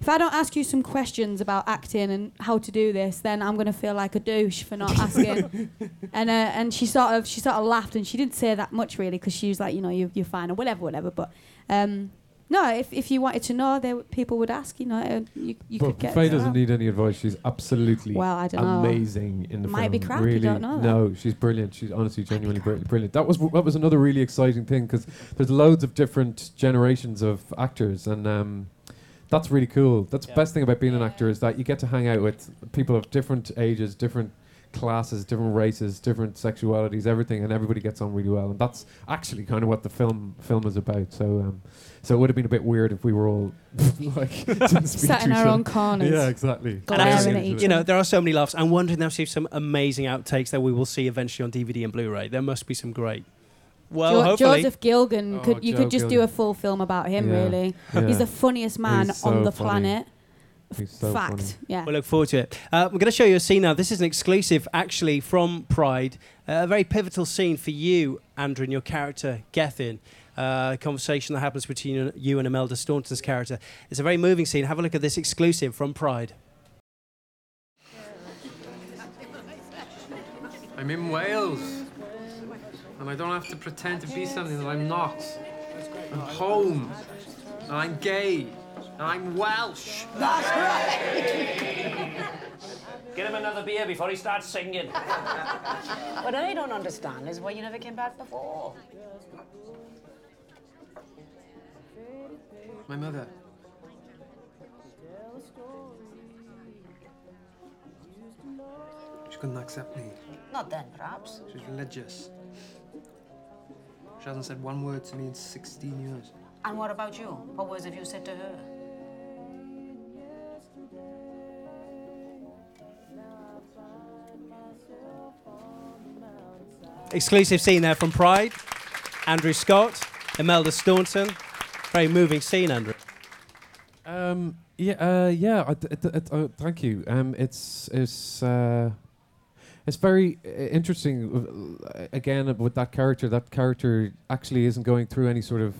[0.00, 3.42] if I don't ask you some questions about acting and how to do this, then
[3.42, 5.70] I'm gonna feel like a douche for not asking.
[6.12, 8.72] and uh, and she sort of she sort of laughed and she didn't say that
[8.72, 11.10] much really because she was like, you know, you, you're fine or whatever, whatever.
[11.10, 11.32] But
[11.68, 12.10] um,
[12.50, 14.78] no, if if you wanted to know, there w- people would ask.
[14.78, 16.14] You know, uh, you, you could But get.
[16.14, 17.18] Faye it doesn't need any advice.
[17.18, 18.80] She's absolutely Well, I don't know.
[18.80, 19.92] amazing in the Might film.
[19.92, 20.84] be crap, you Really, don't know that.
[20.84, 21.74] no, she's brilliant.
[21.74, 23.12] She's honestly genuinely bri- brilliant.
[23.14, 27.52] That was that was another really exciting thing because there's loads of different generations of
[27.56, 28.68] actors, and um,
[29.30, 30.04] that's really cool.
[30.04, 32.20] That's the best thing about being an actor is that you get to hang out
[32.22, 34.30] with people of different ages, different
[34.74, 38.50] classes, different races, different sexualities, everything, and everybody gets on really well.
[38.50, 41.12] And that's actually kind of what the film film is about.
[41.12, 41.62] So, um,
[42.02, 43.52] so it would have been a bit weird if we were all
[44.00, 46.10] like didn't Sat in our own corners.
[46.10, 46.82] Yeah, exactly.
[46.88, 48.54] And I Glaring you know, there are so many laughs.
[48.54, 51.92] I'm wondering now if some amazing outtakes that we will see eventually on DVD and
[51.92, 52.28] Blu-ray.
[52.28, 53.24] There must be some great.
[53.90, 54.62] Well, Jo- hopefully.
[54.62, 57.28] Joseph Gilgun Oh, could you Joe could just do a full film about him.
[57.28, 57.44] Yeah.
[57.44, 58.06] Really, Yeah.
[58.06, 59.68] he's the funniest man He's on so the funny.
[59.70, 60.06] planet.
[60.76, 61.40] He's so Fact.
[61.40, 61.52] funny.
[61.68, 61.84] Yeah.
[61.84, 62.58] We look forward to it.
[62.72, 63.74] Uh, we're going to show you a scene now.
[63.74, 66.18] This is an exclusive, actually, from Pride.
[66.48, 70.00] Uh, a very pivotal scene for you, Andrew, and your character, Gethin.
[70.36, 73.58] Uh, a conversation that happens between you and Imelda Staunton's character.
[73.88, 74.64] It's a very moving scene.
[74.64, 76.32] Have a look at this exclusive from Pride.
[80.76, 81.84] I'm in Wales.
[83.00, 85.22] And I don't have to pretend to be something that I'm not.
[86.12, 86.92] I'm home.
[87.62, 88.46] And I'm gay.
[88.94, 90.04] And I'm Welsh.
[90.16, 92.30] That's right.
[93.16, 94.88] Get him another beer before he starts singing.
[94.88, 98.74] What I don't understand is why you never came back before.
[102.86, 103.26] My mother.
[109.30, 110.04] She couldn't accept me.
[110.52, 111.40] Not then, perhaps.
[111.52, 112.30] She's religious.
[114.20, 116.32] She hasn't said one word to me in 16 years.
[116.64, 117.26] And what about you?
[117.56, 118.73] What words have you said to her?
[127.14, 128.52] Exclusive scene there from Pride.
[129.28, 130.00] Andrew Scott,
[130.38, 131.30] Imelda Staunton.
[131.92, 132.94] Very moving scene, Andrew.
[134.04, 135.62] Um, yeah, uh, yeah.
[135.64, 137.04] I, th- th- th- uh, thank you.
[137.06, 138.90] Um, it's it's uh,
[139.86, 141.78] it's very uh, interesting.
[141.94, 145.76] uh, Again, with that character, that character actually isn't going through any sort of.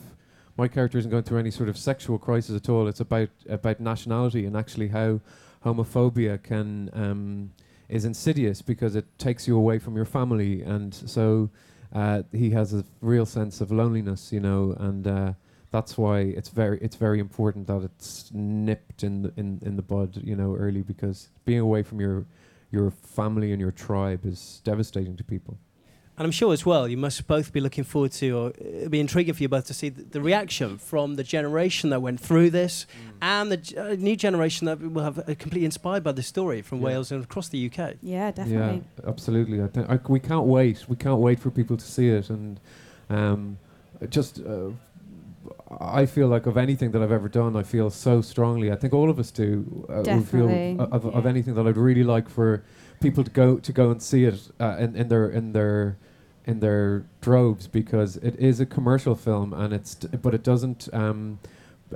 [0.56, 2.86] My character isn't going through any sort of sexual crisis at all.
[2.86, 5.20] It's about about nationality and actually how
[5.64, 7.50] homophobia can um,
[7.88, 11.50] is insidious because it takes you away from your family, and so
[11.92, 15.06] uh, he has a real sense of loneliness, you know, and.
[15.06, 15.32] Uh,
[15.74, 19.82] that's why it's very it's very important that it's nipped in the in, in the
[19.82, 22.24] bud you know early because being away from your
[22.70, 25.58] your family and your tribe is devastating to people
[26.16, 29.00] And I'm sure as well, you must both be looking forward to, or it'll be
[29.00, 32.50] intriguing for you both to see the, the reaction from the generation that went through
[32.50, 32.86] this
[33.20, 36.62] and the g- uh, new generation that will have uh, completely inspired by the story
[36.62, 36.84] from Yeah.
[36.84, 37.94] Wales and across the UK.
[38.00, 38.82] Yeah, definitely.
[39.02, 42.08] yeah absolutely I think I, we can't wait we can't wait for people to see
[42.10, 42.60] it and
[43.10, 43.58] um,
[44.08, 44.70] just uh,
[45.80, 48.70] I feel like of anything that I've ever done, I feel so strongly.
[48.72, 49.84] I think all of us do.
[49.88, 52.62] Uh, we feel Definitely, o- of, of anything that I'd really like for
[53.04, 55.98] people to go to go and see it uh, in, in their in their
[56.46, 61.38] in their droves because it is a commercial film and it's but it doesn't um,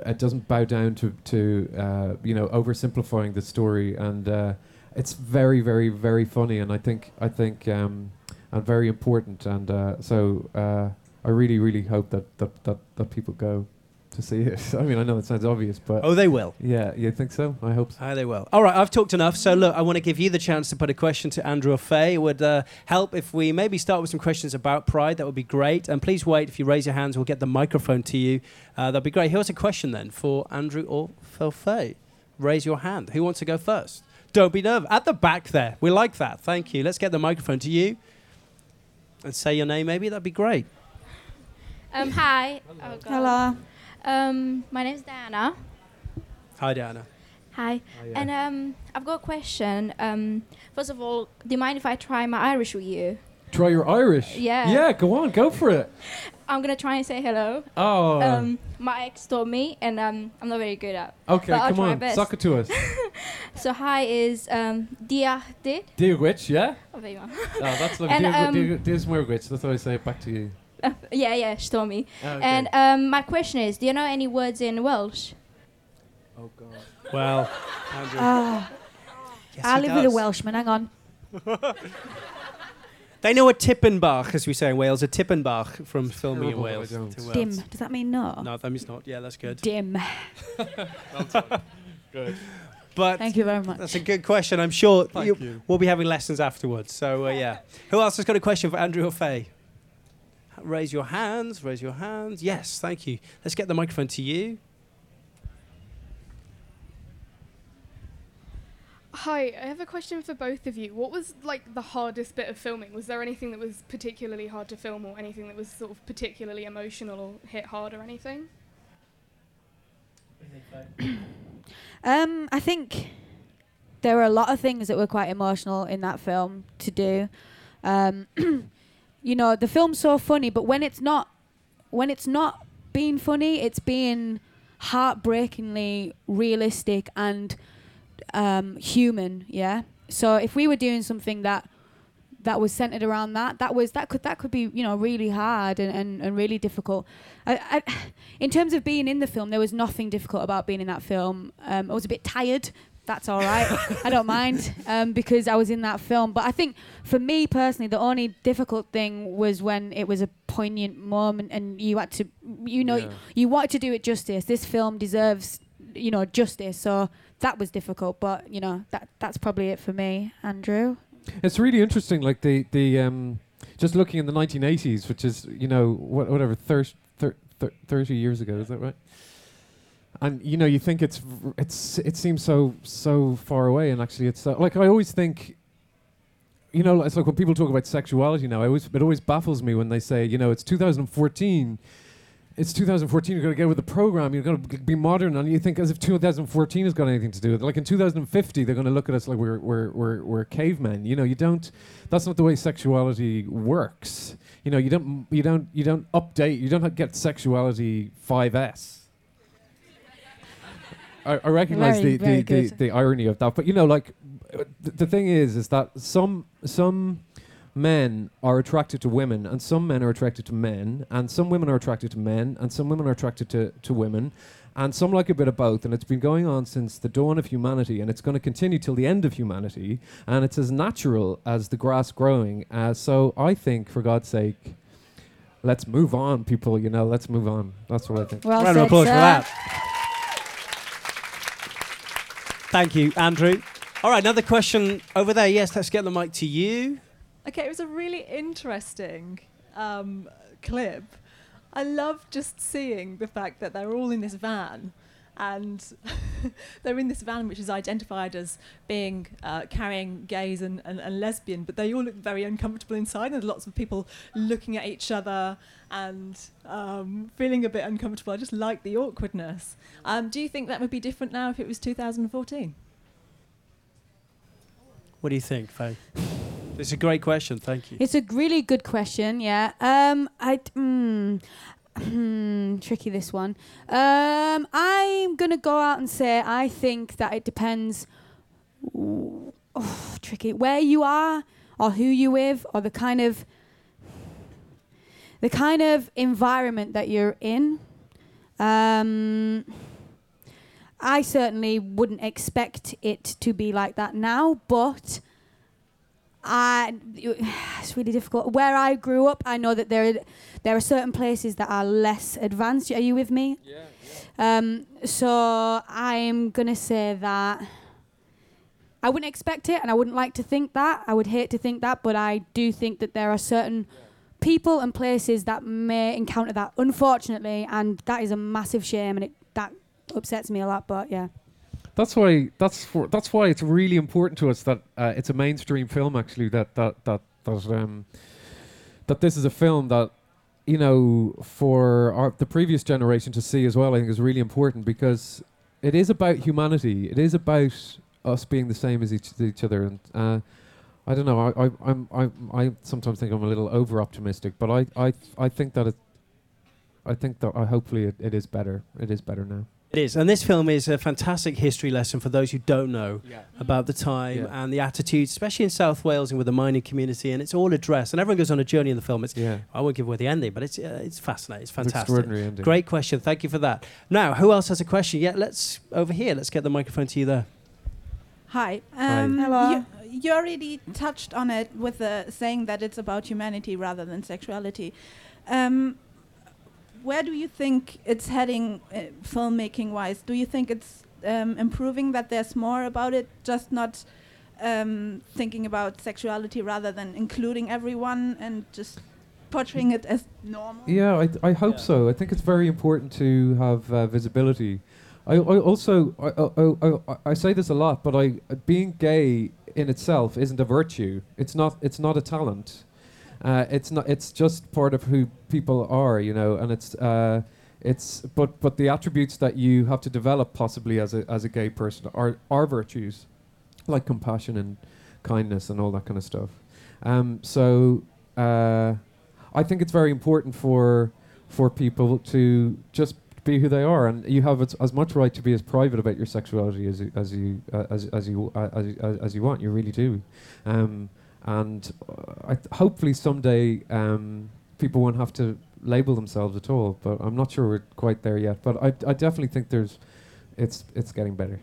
[0.05, 4.53] it doesn't bow down to to uh, you know oversimplifying the story and uh,
[4.95, 8.11] it's very very very funny and I think I think um,
[8.51, 10.89] and very important and uh, so uh,
[11.25, 13.65] I really really hope that, that that that people go
[14.19, 14.73] to see it.
[14.77, 16.53] I mean I know it sounds obvious but Oh, they will.
[16.59, 17.55] Yeah, you think so?
[17.61, 17.97] I hope so.
[18.01, 18.47] Ah, they will.
[18.53, 19.35] All right, I've talked enough.
[19.37, 21.73] So, look, I want to give you the chance to put a question to Andrew
[21.73, 22.13] or Faye.
[22.15, 25.17] It would uh, help if we maybe start with some questions about Pride.
[25.17, 25.87] That would be great.
[25.89, 26.49] And please wait.
[26.49, 28.41] If you raise your hands, we'll get the microphone to you.
[28.77, 29.31] Uh, that'd be great.
[29.31, 31.95] Here's a question then for Andrew or for Faye.
[32.37, 33.09] Raise your hand.
[33.11, 34.03] Who wants to go first?
[34.31, 34.87] Don't be nervous.
[34.91, 35.77] At the back there.
[35.81, 36.39] We like that.
[36.39, 36.83] Thank you.
[36.83, 37.97] Let's get the microphone to you.
[39.23, 40.07] And say your name, maybe.
[40.09, 40.65] That'd be great.
[41.93, 42.61] Um, hi.
[42.69, 43.03] Oh, God.
[43.05, 43.57] Hello.
[44.03, 45.55] Um, my name's Diana.
[46.59, 47.05] Hi, Diana.
[47.53, 47.81] Hi.
[48.01, 48.19] Oh, yeah.
[48.19, 49.93] And um, I've got a question.
[49.99, 50.43] Um,
[50.75, 53.17] first of all, do you mind if I try my Irish with you?
[53.51, 54.37] Try your Irish.
[54.37, 54.69] Yeah.
[54.69, 55.91] Yeah, go on, go for it.
[56.47, 57.63] I'm gonna try and say hello.
[57.77, 58.21] Oh.
[58.21, 61.13] Um, my ex told me, and um, I'm not very good at.
[61.27, 62.69] Okay, come on, suck it to us.
[63.55, 65.83] So hi is um, diachted.
[65.97, 66.75] Dear witch, yeah?
[66.93, 67.29] Oh, there you are.
[67.29, 68.15] Oh, that's lovely.
[68.15, 70.51] And, um, dear, dear Smurgwitch, that's how I say it back to you.
[70.83, 72.05] Uh, yeah, yeah, she told me.
[72.23, 72.45] Oh, okay.
[72.45, 75.33] And um, my question is, do you know any words in Welsh?
[76.37, 76.67] Oh God.
[77.13, 77.49] Well,
[77.93, 78.19] Andrew.
[78.21, 78.71] Ah.
[79.55, 80.11] Yes, I he live with a.
[80.11, 80.53] Welshman.
[80.53, 80.89] Hang on.
[83.21, 86.89] They know a Tippenbach, as we say in Wales, a Tippenbach from filming in Wales.
[86.89, 87.11] don't.
[87.11, 87.33] to Wales.
[87.33, 87.49] Dim.
[87.49, 88.41] Does that mean no?
[88.41, 89.05] No, that means not.
[89.05, 89.59] Yeah, that's good.
[89.61, 89.97] Dim.
[92.11, 92.35] Good.
[92.95, 93.77] But Thank you very much.
[93.77, 94.59] that's a good question.
[94.59, 95.61] I'm sure you, you.
[95.67, 96.91] we'll be having lessons afterwards.
[96.91, 97.59] So, uh, yeah.
[97.91, 99.47] Who else has got a question for Andrew or Faye?
[100.65, 101.63] Raise your hands.
[101.63, 102.43] Raise your hands.
[102.43, 103.19] Yes, thank you.
[103.43, 104.57] Let's get the microphone to you.
[109.13, 110.93] Hi, I have a question for both of you.
[110.93, 112.93] What was like the hardest bit of filming?
[112.93, 116.05] Was there anything that was particularly hard to film, or anything that was sort of
[116.05, 118.47] particularly emotional or hit hard or anything?
[122.01, 123.09] Um, I think
[124.01, 127.29] there were a lot of things that were quite emotional in that film to do.
[127.83, 128.27] Um,
[129.21, 131.29] you know, the film's so funny, but when it's not,
[131.89, 134.39] when it's not being funny, it's being
[134.79, 137.55] heartbreakingly realistic and
[138.33, 139.45] um, human.
[139.47, 139.83] Yeah.
[140.09, 141.69] So if we were doing something that
[142.43, 143.59] that was centered around that.
[143.59, 146.57] That was that could that could be you know really hard and, and, and really
[146.57, 147.05] difficult.
[147.45, 147.93] I, I,
[148.39, 151.03] in terms of being in the film, there was nothing difficult about being in that
[151.03, 151.51] film.
[151.65, 152.71] Um, I was a bit tired.
[153.09, 153.67] That's all right.
[154.05, 156.31] I don't mind um, because I was in that film.
[156.31, 160.27] But I think for me personally, the only difficult thing was when it was a
[160.45, 162.25] poignant moment and you had to,
[162.65, 163.09] you know, Yeah.
[163.33, 164.45] you wanted to do it justice.
[164.45, 165.59] This film deserves,
[165.95, 166.77] you know, justice.
[166.77, 168.19] So that was difficult.
[168.19, 170.97] But you know, that that's probably it for me, Andrew.
[171.41, 173.39] It's really interesting, like the the um,
[173.79, 176.93] just looking in the 1980s, which is you know what, whatever 30,
[177.87, 178.95] 30 years ago, is that right?
[180.21, 181.21] And you know, you think it's
[181.57, 185.55] it's it seems so so far away, and actually, it's like I always think.
[186.71, 188.61] You know, it's like when people talk about sexuality now.
[188.61, 191.79] I always it always baffles me when they say, you know, it's 2014.
[192.57, 193.33] It's 2014.
[193.33, 194.35] You're going to get with the program.
[194.35, 197.41] You're going to be modern, and you think as if 2014 has got anything to
[197.41, 197.65] do with it.
[197.65, 201.05] Like in 2050, they're going to look at us like we're we're we're, we're cavemen.
[201.05, 201.71] You know, you don't.
[202.11, 204.37] That's not the way sexuality works.
[204.63, 206.59] You know, you don't you don't you don't update.
[206.59, 208.98] You don't get sexuality 5s.
[211.25, 213.85] I, I recognize Very, the, very the, the, the irony of that, but you know,
[213.85, 214.13] like
[214.51, 217.21] th- the thing is, is that some some
[217.75, 221.69] men are attracted to women, and some men are attracted to men, and some women
[221.69, 224.31] are attracted to men, and some women are attracted to, to women,
[224.75, 225.85] and some like a bit of both.
[225.85, 228.79] And it's been going on since the dawn of humanity, and it's going to continue
[228.79, 229.99] till the end of humanity.
[230.27, 232.65] And it's as natural as the grass growing.
[232.71, 234.75] Uh, so I think, for God's sake,
[235.63, 236.77] let's move on, people.
[236.77, 237.73] You know, let's move on.
[237.87, 238.45] That's what I think.
[238.45, 239.88] Well Round of said, applause for that.
[242.71, 243.61] Thank you, Andrew.
[244.03, 245.47] All right, another question over there.
[245.47, 246.99] Yes, let's get the mic to you.
[247.47, 249.39] Okay, it was a really interesting
[249.75, 250.29] um,
[250.61, 251.03] clip.
[251.73, 254.93] I love just seeing the fact that they're all in this van
[255.35, 255.83] and
[256.83, 261.19] they're in this van which is identified as being uh, carrying gays and, and, and
[261.19, 263.31] lesbian, but they all look very uncomfortable inside.
[263.31, 265.57] And lots of people looking at each other
[265.91, 268.33] and um, feeling a bit uncomfortable.
[268.33, 269.75] I just like the awkwardness.
[270.05, 272.75] Um, do you think that would be different now if it was 2014?
[275.21, 275.97] What do you think, Faye?
[276.77, 277.57] It's a great question.
[277.59, 277.97] Thank you.
[277.99, 279.41] It's a really good question.
[279.41, 279.73] Yeah.
[279.81, 280.29] Um.
[280.39, 280.55] I.
[280.57, 281.41] d- Mm,
[281.99, 283.55] hmm, tricky this one.
[283.87, 284.67] Um.
[284.73, 288.07] I'm gonna go out and say I think that it depends.
[288.95, 289.53] Oh,
[290.21, 290.53] tricky.
[290.53, 291.43] Where you are,
[291.77, 293.45] or who you with, or the kind of.
[295.41, 297.79] The kind of environment that you're in.
[298.59, 299.65] Um.
[301.01, 305.21] I certainly wouldn't expect it to be like that now, but
[306.43, 308.53] I it's really difficult.
[308.53, 310.19] Where I grew up, I know that there
[310.63, 312.91] there are certain places that are less advanced.
[312.91, 313.57] Are you with me?
[313.63, 313.77] Yeah.
[314.37, 317.61] Um, so I'm gonna say that
[319.01, 321.03] I wouldn't expect it, and I wouldn't like to think that.
[321.07, 323.87] I would hate to think that, but I do think that there are certain
[324.41, 329.25] people and places that may encounter that, unfortunately, and that is a massive shame, and
[329.25, 329.73] it that
[330.15, 330.87] upsets me a lot.
[330.87, 331.29] But yeah.
[331.95, 335.33] That's why that's for that's why it's really important to us that uh, it's a
[335.33, 338.05] mainstream film actually that that that that um
[339.07, 340.11] that this is a film that
[340.65, 344.39] you know for our the previous generation to see as well I think is really
[344.39, 345.43] important because
[345.81, 347.09] it is about humanity.
[347.09, 349.83] It is about us being the same as each, each other.
[349.83, 350.39] And uh,
[351.07, 351.39] I don't know.
[351.39, 355.13] I, I I'm I I sometimes think I'm a little over optimistic but I I
[355.37, 355.95] I think that it
[357.05, 358.83] I think that uh, hopefully it, it is better.
[358.99, 362.29] It is better now It is, and this film is a fantastic history lesson for
[362.29, 363.39] those who don't know Yeah.
[363.59, 364.63] about the time Yeah.
[364.63, 367.31] and the attitudes, especially in South Wales and with the mining community.
[367.31, 369.23] And it's all addressed, and everyone goes on a journey in the film.
[369.23, 369.59] It's Yeah.
[369.73, 371.63] I won't give away the ending, but it's uh, it's fascinating.
[371.63, 372.01] It's It's fantastic.
[372.01, 372.63] extraordinary ending.
[372.63, 373.19] Great question.
[373.19, 373.83] Thank you for that.
[374.11, 375.21] Now, who else has a question?
[375.21, 376.35] Yeah, let's over here.
[376.35, 377.47] Let's get the microphone to you there.
[378.49, 378.81] Hi.
[378.95, 379.23] Hi.
[379.23, 379.71] Um, Hello.
[379.71, 379.85] You,
[380.21, 384.93] you already touched on it with the saying that it's about humanity rather than sexuality.
[385.47, 385.95] Um,
[387.09, 390.19] where do you think it's heading, uh, filmmaking wise?
[390.21, 390.91] Do you think it's
[391.25, 394.05] um, improving that there's more about it, just not
[394.61, 398.99] um, thinking about sexuality rather than including everyone and just
[399.49, 400.83] portraying it as normal?
[400.85, 402.07] Yeah, I, I hope so.
[402.11, 404.79] I think it's very important to have uh, visibility.
[405.25, 406.29] I, I also I,
[406.61, 410.59] I, I, I say this a lot, but I uh, being gay in itself isn't
[410.59, 411.21] a virtue.
[411.37, 411.77] It's not.
[411.81, 412.83] It's not a talent.
[413.41, 414.07] Uh, it's not.
[414.09, 416.55] It's just part of who people are, you know.
[416.55, 416.95] And it's.
[416.95, 417.43] Uh,
[417.81, 418.21] it's.
[418.21, 421.69] But but the attributes that you have to develop possibly as a as a gay
[421.69, 423.25] person are are virtues,
[423.87, 424.77] like compassion and
[425.23, 426.49] kindness and all that kind of stuff.
[427.03, 428.03] Um, so.
[428.37, 428.95] Uh,
[429.53, 431.11] I think it's very important for
[431.47, 435.41] for people to just be who they are, and you have as, much right to
[435.41, 438.69] be as private about your sexuality as you, as you uh, as as you uh,
[438.73, 439.61] as, as you want.
[439.61, 440.21] You really do,
[440.65, 441.09] um,
[441.57, 446.99] and uh, I th- hopefully someday um, people won't have to label themselves at all.
[447.01, 448.61] But I'm not sure we're quite there yet.
[448.61, 449.97] But I, I definitely think there's,
[450.57, 451.59] it's it's getting better.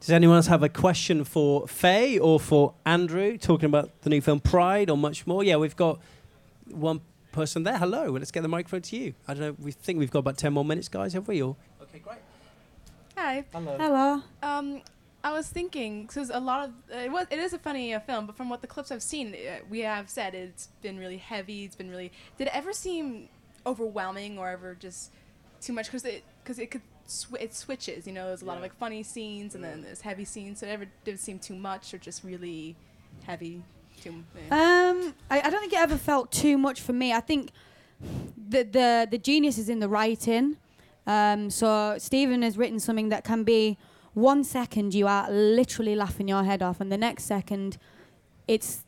[0.00, 4.20] Does anyone else have a question for Faye or for Andrew talking about the new
[4.20, 5.44] film Pride or much more?
[5.44, 6.00] Yeah, we've got
[6.70, 7.00] one
[7.32, 7.78] person there.
[7.78, 9.14] Hello, let's get the microphone to you.
[9.28, 9.56] I don't know.
[9.58, 11.12] We think we've got about ten more minutes, guys.
[11.14, 11.42] Have we?
[11.42, 12.18] Or okay, great.
[13.16, 13.44] Hi.
[13.52, 13.76] Hello.
[13.78, 14.22] Hello.
[14.42, 14.82] Um,
[15.22, 18.00] I was thinking because a lot of uh, it, was, it is a funny uh,
[18.00, 21.18] film, but from what the clips I've seen, uh, we have said it's been really
[21.18, 21.64] heavy.
[21.64, 22.10] It's been really.
[22.38, 23.28] Did it ever seem
[23.66, 25.12] overwhelming or ever just
[25.60, 25.86] too much?
[25.86, 28.06] Because it because it could sw- it switches.
[28.06, 30.60] You know, there's a lot of like funny scenes and then there's heavy scenes.
[30.60, 32.76] So it ever did it seem too much or just really
[33.24, 33.62] heavy?
[34.00, 34.24] Too.
[34.50, 34.54] eh?
[34.54, 37.12] Um, I, I don't think it ever felt too much for me.
[37.12, 37.50] I think
[38.48, 40.56] the the the genius is in the writing.
[41.06, 43.76] Um, so Stephen has written something that can be
[44.14, 47.78] one second you are literally laughing your head off, and the next second
[48.48, 48.84] it's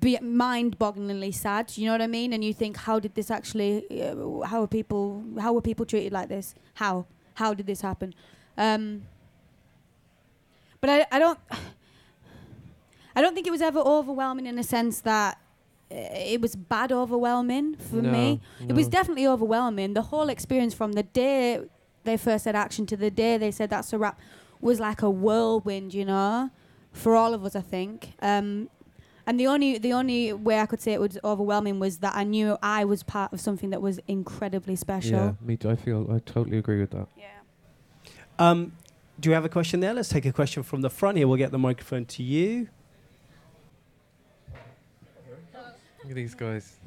[0.00, 1.72] be mind-bogglingly sad.
[1.76, 2.32] You know what I mean?
[2.32, 3.84] And you think, how did this actually?
[4.02, 5.22] Uh, how are people?
[5.38, 6.54] How were people treated like this?
[6.74, 7.06] How?
[7.34, 8.14] How did this happen?
[8.58, 9.02] Um,
[10.80, 11.38] but I, I don't.
[13.16, 15.36] I don't think it was ever overwhelming in a sense that
[15.90, 18.40] uh, it was bad overwhelming for No, me.
[18.68, 19.94] It was definitely overwhelming.
[19.94, 21.60] The whole experience from the day
[22.04, 24.18] they first said action to the day they said that's a wrap
[24.60, 26.50] was like a whirlwind, you know,
[26.92, 28.14] for all of us, I think.
[28.20, 28.68] Um,
[29.26, 32.24] and the only the only way I could say it was overwhelming was that I
[32.24, 35.18] knew I was part of something that was incredibly special.
[35.18, 35.70] Yeah, me too.
[35.70, 37.06] I feel I totally agree with that.
[38.38, 38.72] Um,
[39.20, 39.92] do you have a question there?
[39.92, 41.28] Let's take a question from the front here.
[41.28, 42.68] We'll get the microphone to you.
[46.02, 46.78] Look at these guys.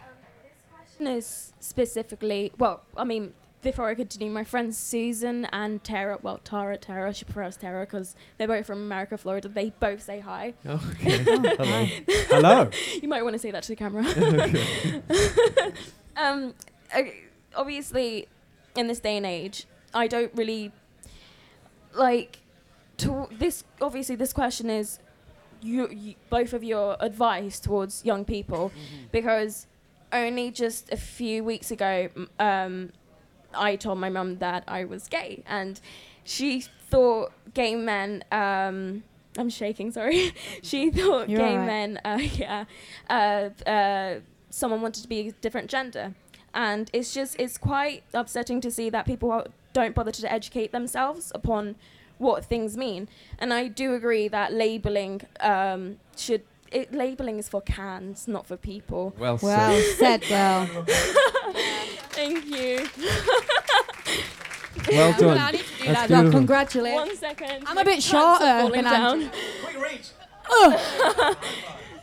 [0.00, 0.06] Um,
[0.42, 3.32] this question is specifically, well, I mean,
[3.62, 8.14] before I continue, my friends Susan and Tara, well, Tara, Tara, she prefers Tara because
[8.38, 9.48] they're both from America, Florida.
[9.48, 10.54] They both say hi.
[10.64, 11.18] Okay.
[11.24, 11.86] Hello.
[12.28, 12.70] Hello.
[13.02, 14.04] you might want to say that to the camera.
[15.10, 15.72] Okay.
[16.16, 16.54] um,
[16.92, 17.14] I-
[17.54, 18.28] obviously,
[18.76, 20.72] in this day and age, I don't really
[21.94, 22.38] like
[22.98, 23.64] to this.
[23.80, 24.98] Obviously, this question is
[25.60, 28.72] you, you both of your advice towards young people
[29.12, 29.66] because
[30.12, 32.08] only just a few weeks ago,
[32.38, 32.90] um,
[33.54, 35.80] I told my mum that I was gay, and
[36.24, 38.24] she thought gay men.
[38.30, 39.04] Um,
[39.38, 39.90] I'm shaking.
[39.92, 40.32] Sorry.
[40.62, 41.66] she thought You're gay alright.
[41.66, 42.00] men.
[42.04, 42.64] Uh, yeah.
[43.08, 44.20] Uh, uh,
[44.50, 46.14] someone wanted to be a different gender,
[46.54, 51.30] and it's just it's quite upsetting to see that people don't bother to educate themselves
[51.34, 51.76] upon
[52.18, 53.08] what things mean.
[53.38, 56.42] And I do agree that labeling um, should.
[56.72, 59.12] It, labeling is for cans, not for people.
[59.18, 59.48] Well said.
[59.48, 60.86] Well said, girl.
[62.20, 62.86] Thank you.
[64.90, 65.38] Well done.
[65.38, 66.10] I need to do That's that.
[66.10, 66.40] Well, beautiful.
[66.40, 67.08] congratulations.
[67.08, 67.64] One second.
[67.66, 69.28] I'm a bit shorter falling than Andrew.
[69.28, 71.36] down.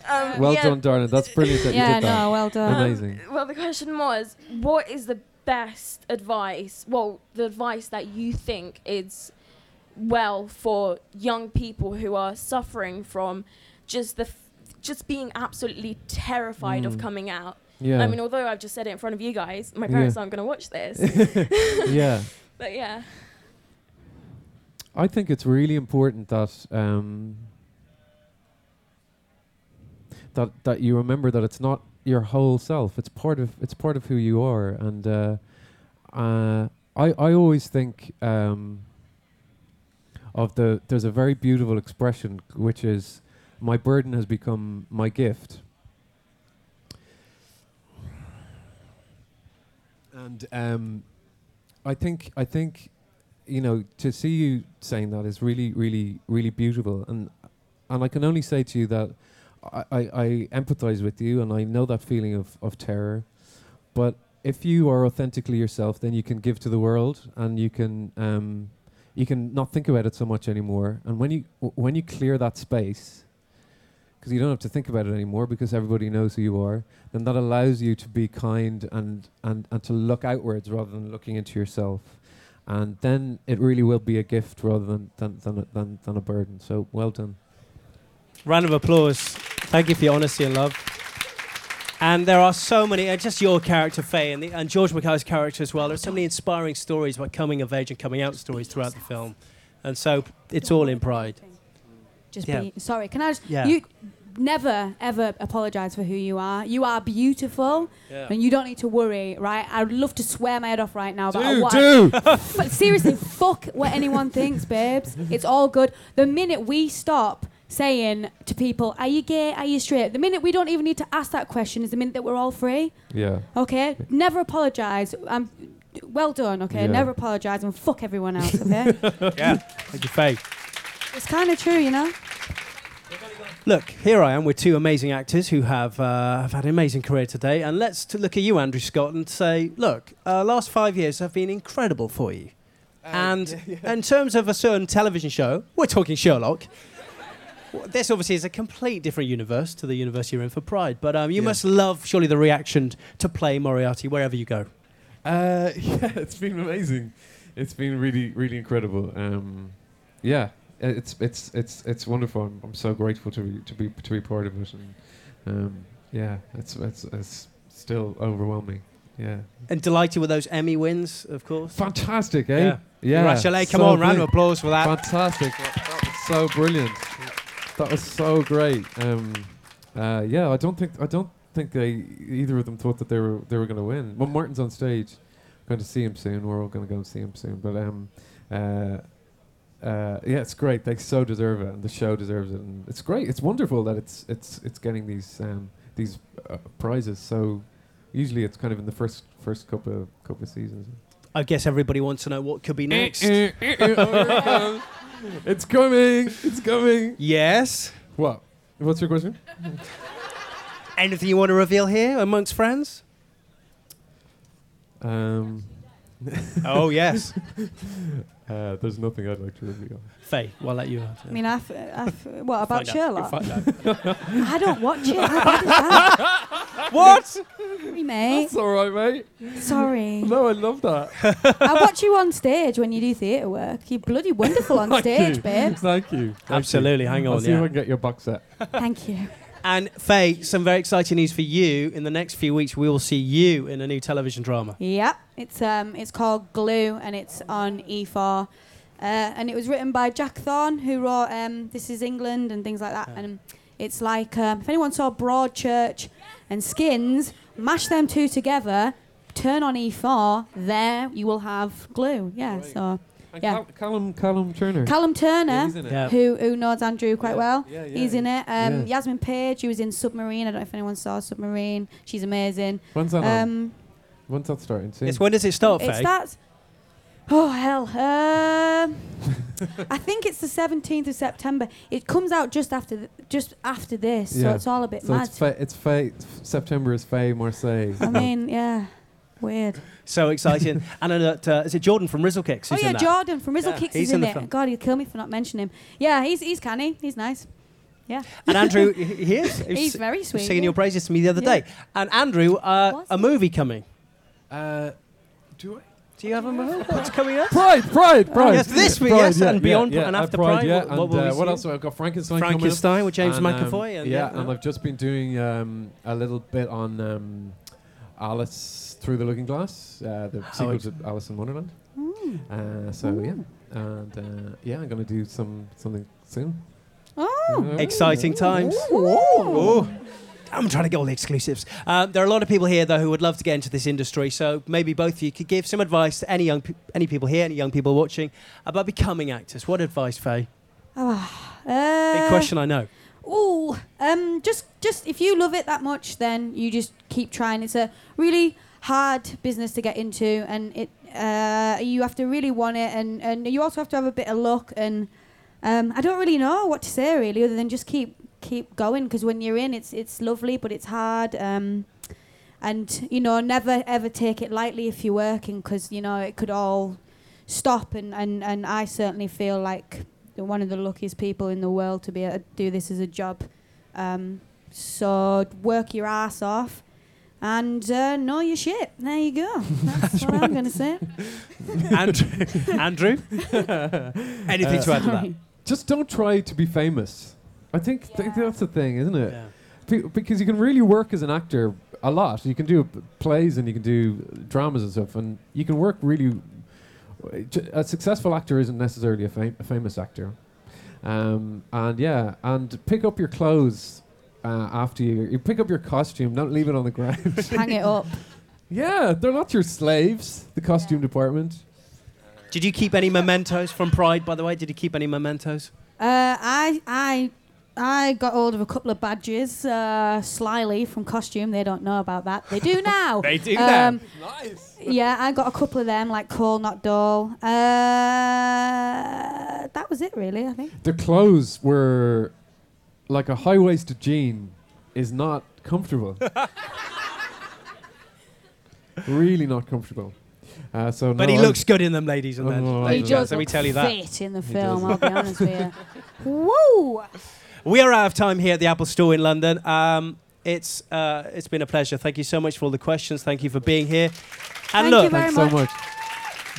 [0.09, 0.63] Um, Well yeah.
[0.63, 1.07] done, Darna.
[1.07, 2.23] That's brilliant that Yeah, you did that.
[2.23, 2.81] no, well done.
[2.81, 3.19] Amazing.
[3.29, 6.85] Well, the question was, what is the best advice?
[6.87, 9.33] Well, the advice that you think is
[9.97, 13.43] well for young people who are suffering from
[13.85, 14.37] just the f-
[14.81, 16.99] just being absolutely terrified of Mm.
[17.01, 17.57] coming out.
[17.79, 18.01] Yeah.
[18.03, 19.91] I mean, although I've just said it in front of you guys, my Yeah.
[19.91, 20.99] parents aren't going to watch this.
[21.91, 22.21] Yeah.
[22.57, 23.03] But yeah.
[24.95, 27.35] I think it's really important that um,
[30.33, 32.97] that that you remember that it's not your whole self.
[32.97, 34.69] It's part of it's part of who you are.
[34.69, 35.37] And uh,
[36.13, 38.79] uh, I I always think um,
[40.33, 43.21] of the there's a very beautiful expression which is
[43.61, 45.59] my burden has become my gift.
[50.27, 51.03] And um,
[51.85, 52.89] I think I think
[53.45, 57.05] you know to see you saying that is really really really beautiful.
[57.07, 57.29] And
[57.89, 59.11] and I can only say to you that
[59.71, 63.23] I, I, I empathize with you and I know that feeling of, of terror.
[63.93, 67.69] But if you are authentically yourself then you can give to the world and you
[67.69, 68.69] can um,
[69.15, 71.01] you can not think about it so much anymore.
[71.05, 73.23] And when you w- when you clear that space
[74.27, 76.83] because you don't have to think about it anymore because everybody knows who you are
[77.13, 81.09] then that allows you to be kind and, and, and to look outwards rather than
[81.09, 82.01] looking into yourself
[82.67, 86.17] and then it really will be a gift rather than than than a, than, than
[86.17, 86.59] a burden.
[86.59, 87.37] So well done.
[88.43, 89.17] Round of applause.
[89.71, 90.75] Thank you for your honesty and love.
[92.01, 95.23] And there are so many, uh, just your character, Faye, and, the, and George Mackay's
[95.23, 95.87] character as well.
[95.87, 98.99] There's so many inspiring stories about coming of age and coming out stories throughout the
[98.99, 99.37] film.
[99.85, 101.39] And so it's all in pride.
[102.31, 102.59] Just Yeah.
[102.61, 103.07] be sorry.
[103.07, 103.65] Can I just Yeah.
[103.65, 103.81] you
[104.37, 106.65] never ever apologize for who you are.
[106.65, 108.27] You are beautiful, Yeah.
[108.29, 109.35] and you don't need to worry.
[109.39, 109.65] Right?
[109.71, 111.31] I'd love to swear my head off right now.
[111.31, 112.09] But Do, what do.
[112.57, 115.15] but seriously, fuck what anyone thinks, babes.
[115.29, 115.91] It's all good.
[116.15, 119.53] The minute we stop saying to people, "Are you gay?
[119.53, 121.97] Are you straight?" The minute we don't even need to ask that question is the
[121.97, 122.93] minute that we're all free.
[123.13, 123.39] Yeah.
[123.55, 123.97] Okay.
[124.09, 125.13] Never apologise.
[125.27, 125.51] I'm um,
[126.03, 126.61] well done.
[126.63, 126.81] Okay.
[126.81, 126.87] Yeah.
[126.87, 128.61] Never apologise and fuck everyone else.
[128.61, 128.93] Okay.
[129.37, 129.55] yeah.
[129.57, 130.37] Thank you, Faye.
[131.15, 132.11] it's kind of true, you know.
[133.65, 137.01] Look, here I am with two amazing actors who have, uh, have had an amazing
[137.01, 137.61] career today.
[137.63, 141.19] And let's t- look at you, Andrew Scott, and say, look, uh, last five years
[141.19, 142.51] have been incredible for you.
[143.03, 146.67] and in terms of a certain television show, we're talking Sherlock.
[147.85, 151.15] This obviously is a complete different universe to the universe you're in for Pride, but
[151.15, 151.47] um, you Yeah.
[151.47, 154.65] must love surely the reaction to play Moriarty wherever you go.
[155.23, 157.13] Uh, yeah, it's been amazing.
[157.55, 159.11] It's been really, really incredible.
[159.15, 159.71] Um,
[160.21, 160.49] yeah,
[160.79, 162.43] it's it's it's it's wonderful.
[162.43, 164.95] I'm, I'm so grateful to be to be to be part of it, and
[165.45, 168.81] um, yeah, it's it's it's still overwhelming.
[169.17, 169.37] Yeah,
[169.69, 171.75] And delighted with those Emmy wins, of course.
[171.75, 172.59] fantastic, eh?
[172.59, 172.77] Yeah.
[173.01, 173.17] yeah.
[173.21, 173.71] Congratulations.
[173.71, 174.85] Come so on, round of applause for that.
[174.85, 175.57] Fantastic.
[175.57, 176.91] That, that was so brilliant.
[177.77, 178.85] That was so great.
[179.03, 179.33] Um,
[179.95, 183.17] uh, yeah, I don't think I don't think they either of them thought that they
[183.19, 184.15] were they were going to win.
[184.17, 185.15] Well, Martin's on stage.
[185.67, 186.45] Going to see him soon.
[186.45, 187.55] We're all going to go and see him soon.
[187.55, 188.09] But um,
[188.51, 188.99] uh,
[189.83, 190.83] uh, yeah, it's great.
[190.83, 193.29] They so deserve it, and the show deserves it, and it's great.
[193.29, 196.19] It's wonderful that it's it's it's getting these um, these
[196.49, 197.19] uh, prizes.
[197.19, 197.61] So
[198.11, 200.87] usually it's kind of in the first first couple of couple of seasons.
[201.35, 203.23] I guess everybody wants to know what could be next.
[203.23, 204.83] eh, eh, eh, oh, here it comes.
[205.45, 206.27] It's coming.
[206.43, 207.15] It's coming.
[207.17, 207.91] Yes.
[208.17, 208.41] What?
[208.77, 209.35] What's your question?
[210.95, 213.03] Anything you want to reveal here amongst friends?
[215.01, 215.63] Um.
[216.65, 217.33] Oh, yes.
[218.49, 219.99] uh, there's nothing I'd like to reveal.
[220.21, 221.01] Faye, well, I'll let you.
[221.01, 222.93] I mean, I've, I've, what about Find out.
[222.93, 223.31] Sherlock?
[223.31, 224.17] find out.
[224.29, 225.17] I don't watch it.
[225.17, 226.87] How bad is that?
[226.91, 227.25] what?
[227.27, 228.41] Sorry, mate.
[228.43, 229.61] That's all right, mate.
[229.61, 230.21] Sorry.
[230.21, 231.09] No, I love that.
[231.59, 233.81] I watch you on stage when you do theatre work.
[233.89, 235.41] You're bloody wonderful on Thank stage, you.
[235.43, 235.75] babe.
[235.75, 236.33] Thank you.
[236.33, 237.09] Thank Absolutely, you.
[237.09, 237.63] hang I'll on, see if yeah.
[237.63, 238.43] I can get your box set.
[238.71, 239.27] Thank you.
[239.63, 241.89] And Faye, some very exciting news for you.
[241.89, 244.75] In the next few weeks, we will see you in a new television drama.
[244.79, 248.47] Yep, it's um, it's called Glue, and it's on E4.
[248.99, 252.63] Uh, and it was written by Jack Thorne, who wrote um, This Is England and
[252.63, 253.09] things like that.
[253.15, 253.39] And
[253.77, 256.09] it's like um, if anyone saw Broadchurch
[256.49, 258.95] and Skins, mash them two together,
[259.35, 262.31] turn on E4, there you will have Glue.
[262.35, 262.99] Yeah, so And
[263.43, 263.53] yeah.
[263.53, 264.85] Cal- Callum Callum Turner.
[264.85, 265.91] Callum Turner, Yeah, he's in it.
[265.91, 266.09] Yeah.
[266.09, 268.41] who who knows Andrew quite well, yeah, yeah, he's in it.
[268.47, 268.95] Um, yeah.
[268.97, 270.47] Yasmin Page, who was in Submarine.
[270.47, 271.87] I don't know if anyone saw Submarine.
[272.05, 272.79] She's amazing.
[272.93, 273.41] When's that on?
[273.41, 273.71] um,
[274.27, 274.91] When's that starting?
[274.91, 275.07] Soon?
[275.07, 275.99] Yes, when does it start, It Faye?
[276.01, 276.37] starts.
[277.29, 277.83] Oh hell!
[277.87, 278.95] Um,
[279.91, 281.67] I think it's the seventeenth of September.
[281.91, 285.13] It comes out just after th- just after this, so it's all a bit so
[285.13, 285.27] mad.
[285.27, 286.11] It's, fa- it's fa-
[286.43, 287.99] September is Faye Marsay.
[288.01, 288.85] I mean, yeah,
[289.41, 289.79] weird.
[290.05, 290.81] So exciting.
[291.01, 292.71] and uh, that, uh, is it Jordan from Rizzle Kicks?
[292.71, 293.01] Oh yeah, in that?
[293.01, 294.33] Jordan from Rizzle Yeah, Kicks he's is in in, the it.
[294.33, 294.45] film.
[294.47, 295.71] God, he'd kill me for not mentioning him.
[295.99, 296.97] Yeah, he's he's canny.
[297.01, 297.47] He's nice.
[298.07, 298.21] Yeah.
[298.47, 299.59] And Andrew, he he is.
[299.59, 300.67] He He's very sweet, Singing yeah.
[300.67, 301.59] your praises to me the other Yeah.
[301.59, 301.63] day.
[301.93, 303.83] And Andrew, uh, a movie coming.
[304.49, 304.91] Uh,
[305.57, 305.81] do I?
[306.17, 306.81] Do you have a movie?
[306.89, 307.49] What's coming up?
[307.49, 308.53] Pride, Pride, Pride.
[308.55, 310.65] yes, this week, Pride, yes, yeah, and beyond, yeah, and after uh, Pride.
[310.67, 310.77] yeah.
[310.79, 311.49] what, and what will uh, what see?
[311.49, 311.65] else?
[311.67, 312.39] I've got Frankenstein.
[312.39, 312.59] coming up.
[312.61, 314.01] Frankenstein with James And, um, McAvoy.
[314.01, 317.53] And, yeah, yeah, and I've just been doing um, a little bit on um,
[318.19, 321.69] Alice Through the Looking Glass, uh, the sequel ex- to Alice in Wonderland.
[322.49, 323.33] Uh, so yeah,
[323.71, 326.61] and uh, yeah, I'm gonna do some something soon.
[327.15, 328.75] Oh, Exciting times.
[328.91, 329.87] Ooh.
[330.51, 331.65] I'm trying to get all the exclusives.
[331.85, 333.69] Um, there are a lot of people here, though, who would love to get into
[333.69, 334.29] this industry.
[334.29, 337.27] So maybe both of you could give some advice to any young, pe- any people
[337.27, 338.31] here, any young people watching,
[338.65, 339.67] about becoming actors.
[339.67, 340.47] What advice, Faye?
[340.95, 341.05] Big
[341.65, 342.87] uh, question, I know.
[343.25, 347.61] Oh, um, just just if you love it that much, then you just keep trying.
[347.61, 348.55] It's a really
[348.87, 353.21] hard business to get into, and it uh, you have to really want it, and
[353.21, 354.71] and you also have to have a bit of luck.
[354.77, 355.07] And
[355.61, 359.03] um, I don't really know what to say really, other than just keep keep going.
[359.03, 361.35] Because when you're in, it's it's lovely, but it's hard.
[361.35, 361.85] Um,
[362.61, 366.35] and you know, never ever take it lightly if you're working, because you know it
[366.37, 366.97] could all
[367.45, 367.93] stop.
[367.93, 372.03] And and and I certainly feel like one of the luckiest people in the world
[372.03, 373.43] to be able to do this as a job.
[373.95, 374.39] Um,
[374.71, 376.83] so work your ass off
[377.41, 378.91] and uh, know your shit.
[378.99, 379.59] There you go.
[379.83, 380.97] That's what I'm going to say.
[381.91, 382.27] Andrew,
[382.79, 383.17] Andrew,
[384.47, 385.21] anything to add to that?
[385.21, 385.35] Sorry.
[385.65, 387.35] Just don't try to be famous.
[387.73, 389.33] I think th- that's the thing, isn't it?
[389.87, 392.45] Be- because you can really work as an actor a lot.
[392.45, 394.13] You can do p- plays and you can do
[394.47, 396.39] dramas and stuff, and you can work really.
[397.49, 400.33] j- A successful actor isn't necessarily a, fam- a famous actor,
[401.03, 404.01] um, and yeah, and pick up your clothes
[404.43, 405.23] uh, after you.
[405.23, 406.33] You pick up your costume.
[406.35, 407.17] Don't leave it on the ground.
[407.49, 408.05] Hang it up.
[408.69, 410.45] Yeah, they're not your slaves.
[410.55, 411.55] The costume department.
[412.51, 414.55] Did you keep any mementos from Pride, by the way?
[414.55, 415.71] Did you keep any mementos?
[415.97, 417.31] Uh, I I
[417.77, 421.51] I got hold of a couple of badges uh, slyly from costume.
[421.51, 422.49] They don't know about that.
[422.49, 423.21] They do now.
[423.21, 423.99] They do now.
[424.19, 424.75] Nice.
[424.81, 427.31] Yeah, I got a couple of them, like Coal Not Dole.
[427.41, 427.47] Uh,
[429.73, 430.45] that was it, really.
[430.45, 430.83] I think.
[430.83, 432.33] The clothes were
[433.09, 434.51] like a high waisted jean
[434.95, 436.17] is not comfortable.
[439.07, 440.13] really not comfortable.
[440.73, 442.65] Uh, so But no, he I- looks good in them, ladies and Oh, men.
[442.65, 443.09] I Ladies and do.
[443.09, 443.91] gents, let me tell you that.
[443.91, 444.85] Fit in the film.
[444.85, 445.73] I'll be honest with
[446.25, 446.25] you.
[446.31, 447.01] Woo!
[447.63, 449.65] We are out of time here at the Apple Store in London.
[449.65, 451.97] Um, it's uh, it's been a pleasure.
[451.97, 453.23] Thank you so much for all the questions.
[453.23, 454.05] Thank you for being here.
[454.73, 455.69] And Thank look, you very Thanks so much.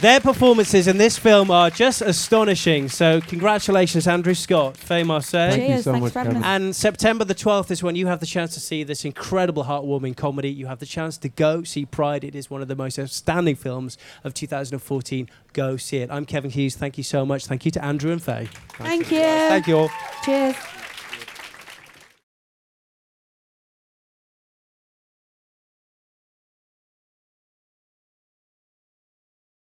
[0.00, 2.88] Their performances in this film are just astonishing.
[2.88, 5.50] So congratulations, Andrew Scott, Faye Marsay.
[5.50, 6.44] Thank you Cheers, so thanks much, for having Kevin.
[6.44, 6.48] us.
[6.48, 10.16] And September the 12th is when you have the chance to see this incredible heartwarming
[10.16, 10.50] comedy.
[10.50, 12.22] You have the chance to go see Pride.
[12.22, 15.28] It is one of the most outstanding films of 2014.
[15.52, 16.12] Go see it.
[16.12, 16.76] I'm Kevin Hughes.
[16.76, 17.46] Thank you so much.
[17.46, 18.48] Thank you to Andrew and Faye.
[18.74, 19.18] Thank you.
[19.18, 19.90] Thank you all.
[20.24, 20.54] Cheers.